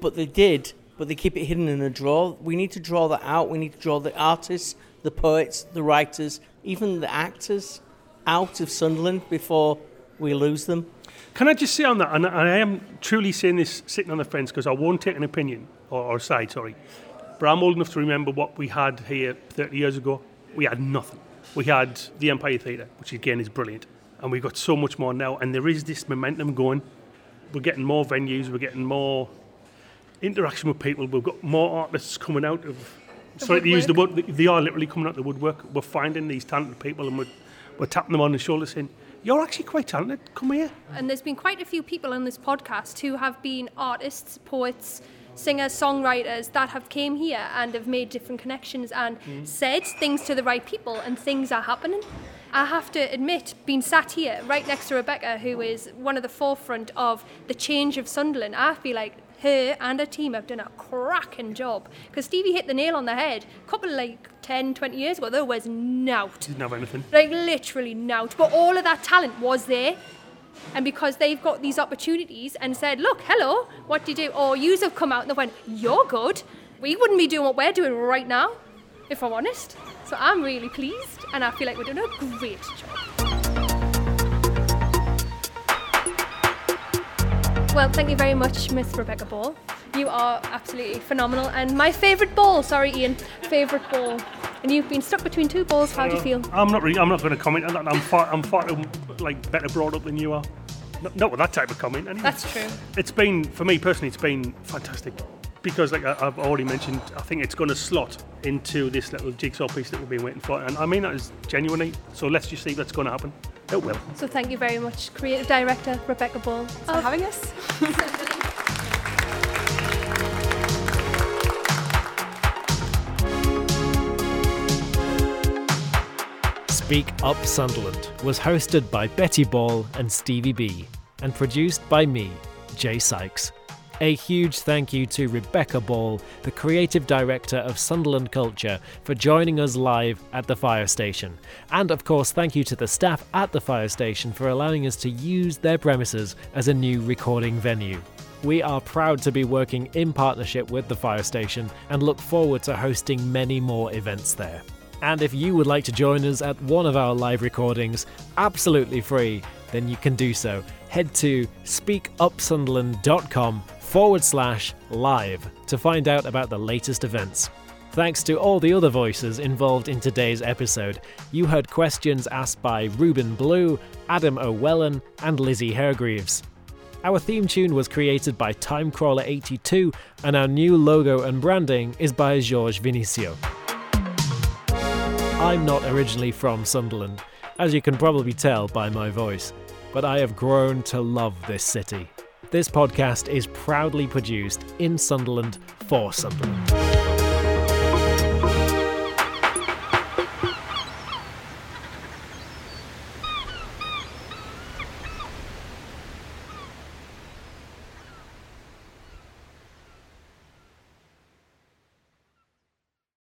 but 0.00 0.14
they 0.16 0.26
did, 0.26 0.72
but 0.98 1.08
they 1.08 1.14
keep 1.14 1.36
it 1.36 1.44
hidden 1.44 1.68
in 1.68 1.80
a 1.80 1.90
drawer. 1.90 2.36
We 2.40 2.56
need 2.56 2.72
to 2.72 2.80
draw 2.80 3.08
that 3.08 3.22
out. 3.24 3.48
We 3.48 3.58
need 3.58 3.72
to 3.72 3.78
draw 3.78 4.00
the 4.00 4.16
artists, 4.16 4.74
the 5.02 5.10
poets, 5.10 5.62
the 5.62 5.82
writers, 5.82 6.40
even 6.64 7.00
the 7.00 7.12
actors 7.12 7.80
out 8.26 8.60
of 8.60 8.70
Sunderland 8.70 9.28
before 9.30 9.78
we 10.18 10.34
lose 10.34 10.66
them. 10.66 10.86
Can 11.34 11.48
I 11.48 11.54
just 11.54 11.74
say 11.74 11.84
on 11.84 11.98
that, 11.98 12.14
and 12.14 12.26
I 12.26 12.58
am 12.58 12.98
truly 13.00 13.32
saying 13.32 13.56
this 13.56 13.82
sitting 13.86 14.10
on 14.10 14.18
the 14.18 14.24
fence 14.24 14.50
because 14.50 14.66
I 14.66 14.72
won't 14.72 15.00
take 15.00 15.16
an 15.16 15.22
opinion 15.22 15.68
or, 15.90 16.02
or 16.02 16.18
side, 16.18 16.50
sorry. 16.50 16.76
But 17.38 17.48
I'm 17.48 17.62
old 17.62 17.76
enough 17.76 17.92
to 17.94 18.00
remember 18.00 18.30
what 18.30 18.58
we 18.58 18.68
had 18.68 19.00
here 19.00 19.36
30 19.50 19.76
years 19.76 19.96
ago. 19.96 20.20
We 20.54 20.64
had 20.64 20.80
nothing. 20.80 21.20
We 21.54 21.64
had 21.64 22.00
the 22.18 22.30
Empire 22.30 22.58
Theatre, 22.58 22.88
which 22.98 23.12
again 23.12 23.40
is 23.40 23.48
brilliant, 23.48 23.86
and 24.20 24.30
we've 24.30 24.42
got 24.42 24.56
so 24.56 24.76
much 24.76 24.98
more 24.98 25.12
now. 25.12 25.36
And 25.38 25.54
there 25.54 25.66
is 25.68 25.84
this 25.84 26.08
momentum 26.08 26.54
going. 26.54 26.82
We're 27.52 27.60
getting 27.60 27.84
more 27.84 28.04
venues. 28.04 28.48
We're 28.48 28.58
getting 28.58 28.84
more 28.84 29.28
interaction 30.22 30.68
with 30.68 30.78
people. 30.78 31.06
We've 31.06 31.22
got 31.22 31.42
more 31.42 31.80
artists 31.80 32.16
coming 32.16 32.44
out 32.44 32.64
of. 32.64 32.76
The 33.38 33.46
sorry 33.46 33.60
to 33.62 33.68
use 33.68 33.86
the 33.86 33.94
word. 33.94 34.16
They 34.16 34.46
are 34.46 34.60
literally 34.60 34.86
coming 34.86 35.06
out 35.06 35.10
of 35.10 35.16
the 35.16 35.22
woodwork. 35.22 35.64
We're 35.72 35.82
finding 35.82 36.28
these 36.28 36.44
talented 36.44 36.78
people, 36.78 37.08
and 37.08 37.18
we're, 37.18 37.26
we're 37.78 37.86
tapping 37.86 38.12
them 38.12 38.20
on 38.20 38.32
the 38.32 38.38
shoulder, 38.38 38.66
saying, 38.66 38.88
"You're 39.22 39.42
actually 39.42 39.64
quite 39.64 39.88
talented. 39.88 40.20
Come 40.34 40.52
here." 40.52 40.70
And 40.94 41.08
there's 41.08 41.22
been 41.22 41.36
quite 41.36 41.60
a 41.60 41.64
few 41.64 41.82
people 41.82 42.12
on 42.12 42.24
this 42.24 42.38
podcast 42.38 42.98
who 43.00 43.16
have 43.16 43.40
been 43.42 43.70
artists, 43.76 44.38
poets, 44.44 45.02
singers, 45.34 45.72
songwriters 45.72 46.52
that 46.52 46.70
have 46.70 46.88
came 46.88 47.16
here 47.16 47.46
and 47.54 47.74
have 47.74 47.86
made 47.86 48.08
different 48.10 48.40
connections 48.40 48.92
and 48.92 49.18
hmm. 49.18 49.44
said 49.44 49.84
things 49.84 50.22
to 50.24 50.34
the 50.34 50.42
right 50.42 50.64
people 50.64 50.96
and 50.96 51.18
things 51.18 51.52
are 51.52 51.62
happening. 51.62 52.02
I 52.52 52.64
have 52.64 52.90
to 52.92 53.00
admit, 53.00 53.54
being 53.64 53.80
sat 53.80 54.12
here 54.12 54.40
right 54.46 54.66
next 54.66 54.88
to 54.88 54.96
Rebecca, 54.96 55.38
who 55.38 55.60
is 55.60 55.90
one 55.96 56.16
of 56.16 56.22
the 56.22 56.28
forefront 56.28 56.90
of 56.96 57.24
the 57.46 57.54
change 57.54 57.96
of 57.96 58.08
Sunderland, 58.08 58.56
I 58.56 58.74
feel 58.74 58.96
like 58.96 59.14
her 59.42 59.76
and 59.80 60.00
her 60.00 60.06
team 60.06 60.34
have 60.34 60.46
done 60.46 60.60
a 60.60 60.68
cracking 60.76 61.54
job. 61.54 61.88
Because 62.10 62.26
Stevie 62.26 62.52
hit 62.52 62.66
the 62.66 62.74
nail 62.74 62.96
on 62.96 63.04
the 63.04 63.14
head. 63.14 63.46
A 63.66 63.70
couple 63.70 63.88
of 63.88 63.96
like 63.96 64.28
10, 64.42 64.74
20 64.74 64.96
years 64.96 65.18
ago, 65.18 65.30
there 65.30 65.44
was 65.44 65.66
nout. 65.66 66.40
Didn't 66.40 66.60
have 66.60 66.72
anything. 66.72 67.04
Like 67.12 67.30
literally 67.30 67.94
nout. 67.94 68.34
But 68.36 68.52
all 68.52 68.76
of 68.76 68.84
that 68.84 69.02
talent 69.02 69.38
was 69.40 69.66
there. 69.66 69.96
And 70.74 70.84
because 70.84 71.16
they've 71.16 71.42
got 71.42 71.62
these 71.62 71.78
opportunities 71.78 72.56
and 72.56 72.76
said, 72.76 73.00
look, 73.00 73.20
hello, 73.22 73.66
what 73.86 74.04
do 74.04 74.12
you 74.12 74.16
do? 74.16 74.28
Or 74.28 74.56
yous 74.56 74.82
have 74.82 74.94
come 74.94 75.12
out 75.12 75.22
and 75.22 75.30
they 75.30 75.34
went, 75.34 75.52
you're 75.66 76.04
good. 76.06 76.42
We 76.80 76.96
wouldn't 76.96 77.18
be 77.18 77.26
doing 77.26 77.44
what 77.44 77.56
we're 77.56 77.72
doing 77.72 77.94
right 77.94 78.26
now, 78.26 78.52
if 79.10 79.22
I'm 79.22 79.32
honest. 79.32 79.76
So 80.06 80.16
I'm 80.18 80.42
really 80.42 80.68
pleased 80.68 81.24
and 81.32 81.44
I 81.44 81.50
feel 81.50 81.66
like 81.66 81.76
we're 81.76 81.84
doing 81.84 81.98
a 81.98 82.38
great 82.38 82.60
job. 82.62 83.80
Well, 87.74 87.88
thank 87.92 88.10
you 88.10 88.16
very 88.16 88.34
much, 88.34 88.72
Miss 88.72 88.92
Rebecca 88.96 89.24
Ball. 89.24 89.54
You 89.96 90.08
are 90.08 90.40
absolutely 90.44 90.98
phenomenal. 90.98 91.48
And 91.50 91.76
my 91.76 91.92
favourite 91.92 92.34
ball, 92.34 92.62
sorry, 92.62 92.92
Ian, 92.92 93.14
favourite 93.42 93.88
ball. 93.90 94.20
And 94.62 94.72
you've 94.72 94.88
been 94.88 95.00
stuck 95.00 95.22
between 95.22 95.48
two 95.48 95.64
balls. 95.64 95.92
How 95.92 96.06
do 96.06 96.14
you 96.14 96.20
uh, 96.20 96.22
feel? 96.22 96.42
I'm 96.52 96.68
not 96.68 96.82
really. 96.82 96.98
I'm 96.98 97.08
not 97.08 97.22
going 97.22 97.36
to 97.36 97.42
comment 97.42 97.64
on 97.64 97.74
that. 97.74 97.92
I'm 97.92 98.00
far. 98.00 98.26
I'm 98.32 98.42
far 98.42 98.68
like 99.20 99.50
better 99.50 99.68
brought 99.68 99.94
up 99.94 100.04
than 100.04 100.16
you 100.16 100.32
are. 100.32 100.42
Not, 101.02 101.16
not 101.16 101.30
with 101.30 101.38
that 101.38 101.52
type 101.52 101.70
of 101.70 101.78
comment. 101.78 102.08
Anyway. 102.08 102.22
That's 102.22 102.50
true. 102.52 102.66
It's 102.96 103.10
been 103.10 103.44
for 103.44 103.64
me 103.64 103.78
personally. 103.78 104.08
It's 104.08 104.16
been 104.16 104.52
fantastic 104.64 105.14
because, 105.62 105.92
like 105.92 106.04
I, 106.04 106.16
I've 106.20 106.38
already 106.38 106.64
mentioned, 106.64 107.00
I 107.16 107.22
think 107.22 107.42
it's 107.42 107.54
going 107.54 107.68
to 107.68 107.76
slot 107.76 108.22
into 108.44 108.90
this 108.90 109.12
little 109.12 109.32
jigsaw 109.32 109.68
piece 109.68 109.90
that 109.90 110.00
we've 110.00 110.08
been 110.08 110.22
waiting 110.22 110.40
for, 110.40 110.62
and 110.62 110.76
I 110.78 110.86
mean 110.86 111.02
that 111.02 111.14
is 111.14 111.32
genuinely. 111.46 111.92
So 112.12 112.26
let's 112.26 112.48
just 112.48 112.62
see 112.62 112.74
what's 112.74 112.92
going 112.92 113.06
to 113.06 113.12
happen. 113.12 113.32
It 113.72 113.82
will. 113.82 113.98
So 114.14 114.26
thank 114.26 114.50
you 114.50 114.58
very 114.58 114.78
much, 114.78 115.14
Creative 115.14 115.46
Director 115.46 116.00
Rebecca 116.06 116.38
Ball. 116.40 116.66
for 116.66 116.96
oh. 116.96 117.00
having 117.00 117.22
us. 117.24 117.52
Speak 126.90 127.12
Up 127.22 127.36
Sunderland 127.46 128.10
was 128.24 128.36
hosted 128.36 128.90
by 128.90 129.06
Betty 129.06 129.44
Ball 129.44 129.86
and 129.94 130.10
Stevie 130.10 130.52
B 130.52 130.88
and 131.22 131.32
produced 131.32 131.88
by 131.88 132.04
me, 132.04 132.32
Jay 132.74 132.98
Sykes. 132.98 133.52
A 134.00 134.16
huge 134.16 134.58
thank 134.58 134.92
you 134.92 135.06
to 135.06 135.28
Rebecca 135.28 135.80
Ball, 135.80 136.20
the 136.42 136.50
creative 136.50 137.06
director 137.06 137.58
of 137.58 137.78
Sunderland 137.78 138.32
Culture, 138.32 138.80
for 139.04 139.14
joining 139.14 139.60
us 139.60 139.76
live 139.76 140.20
at 140.32 140.48
the 140.48 140.56
fire 140.56 140.88
station. 140.88 141.38
And 141.70 141.92
of 141.92 142.02
course, 142.02 142.32
thank 142.32 142.56
you 142.56 142.64
to 142.64 142.74
the 142.74 142.88
staff 142.88 143.24
at 143.34 143.52
the 143.52 143.60
fire 143.60 143.88
station 143.88 144.32
for 144.32 144.48
allowing 144.48 144.88
us 144.88 144.96
to 144.96 145.10
use 145.10 145.58
their 145.58 145.78
premises 145.78 146.34
as 146.56 146.66
a 146.66 146.74
new 146.74 147.02
recording 147.02 147.60
venue. 147.60 148.02
We 148.42 148.62
are 148.62 148.80
proud 148.80 149.22
to 149.22 149.30
be 149.30 149.44
working 149.44 149.88
in 149.94 150.12
partnership 150.12 150.72
with 150.72 150.88
the 150.88 150.96
fire 150.96 151.22
station 151.22 151.70
and 151.88 152.02
look 152.02 152.18
forward 152.18 152.64
to 152.64 152.74
hosting 152.76 153.30
many 153.30 153.60
more 153.60 153.94
events 153.94 154.34
there. 154.34 154.64
And 155.02 155.22
if 155.22 155.32
you 155.32 155.54
would 155.56 155.66
like 155.66 155.84
to 155.84 155.92
join 155.92 156.24
us 156.24 156.42
at 156.42 156.60
one 156.62 156.86
of 156.86 156.96
our 156.96 157.14
live 157.14 157.42
recordings, 157.42 158.06
absolutely 158.36 159.00
free, 159.00 159.42
then 159.72 159.88
you 159.88 159.96
can 159.96 160.14
do 160.14 160.34
so. 160.34 160.62
Head 160.88 161.14
to 161.16 161.46
speakupsunderland.com 161.64 163.62
forward 163.80 164.22
slash 164.24 164.74
live 164.90 165.48
to 165.66 165.78
find 165.78 166.08
out 166.08 166.26
about 166.26 166.50
the 166.50 166.58
latest 166.58 167.04
events. 167.04 167.50
Thanks 167.92 168.22
to 168.24 168.38
all 168.38 168.60
the 168.60 168.72
other 168.72 168.88
voices 168.88 169.40
involved 169.40 169.88
in 169.88 169.98
today's 169.98 170.42
episode. 170.42 171.00
You 171.32 171.46
heard 171.46 171.68
questions 171.68 172.28
asked 172.28 172.62
by 172.62 172.84
Ruben 172.98 173.34
Blue, 173.34 173.80
Adam 174.08 174.38
O'Wellan, 174.38 175.02
and 175.24 175.40
Lizzie 175.40 175.72
Hargreaves. 175.72 176.44
Our 177.02 177.18
theme 177.18 177.48
tune 177.48 177.74
was 177.74 177.88
created 177.88 178.38
by 178.38 178.52
Timecrawler82, 178.52 179.92
and 180.22 180.36
our 180.36 180.46
new 180.46 180.76
logo 180.76 181.22
and 181.22 181.40
branding 181.40 181.96
is 181.98 182.12
by 182.12 182.38
Georges 182.38 182.78
Vinicio. 182.80 183.34
I'm 185.40 185.64
not 185.64 185.82
originally 185.84 186.32
from 186.32 186.66
Sunderland, 186.66 187.22
as 187.58 187.72
you 187.72 187.80
can 187.80 187.96
probably 187.96 188.34
tell 188.34 188.68
by 188.68 188.90
my 188.90 189.08
voice, 189.08 189.54
but 189.90 190.04
I 190.04 190.18
have 190.18 190.36
grown 190.36 190.82
to 190.84 191.00
love 191.00 191.34
this 191.46 191.64
city. 191.64 192.10
This 192.50 192.68
podcast 192.68 193.26
is 193.26 193.46
proudly 193.46 194.06
produced 194.06 194.62
in 194.80 194.98
Sunderland 194.98 195.58
for 195.88 196.12
Sunderland. 196.12 196.79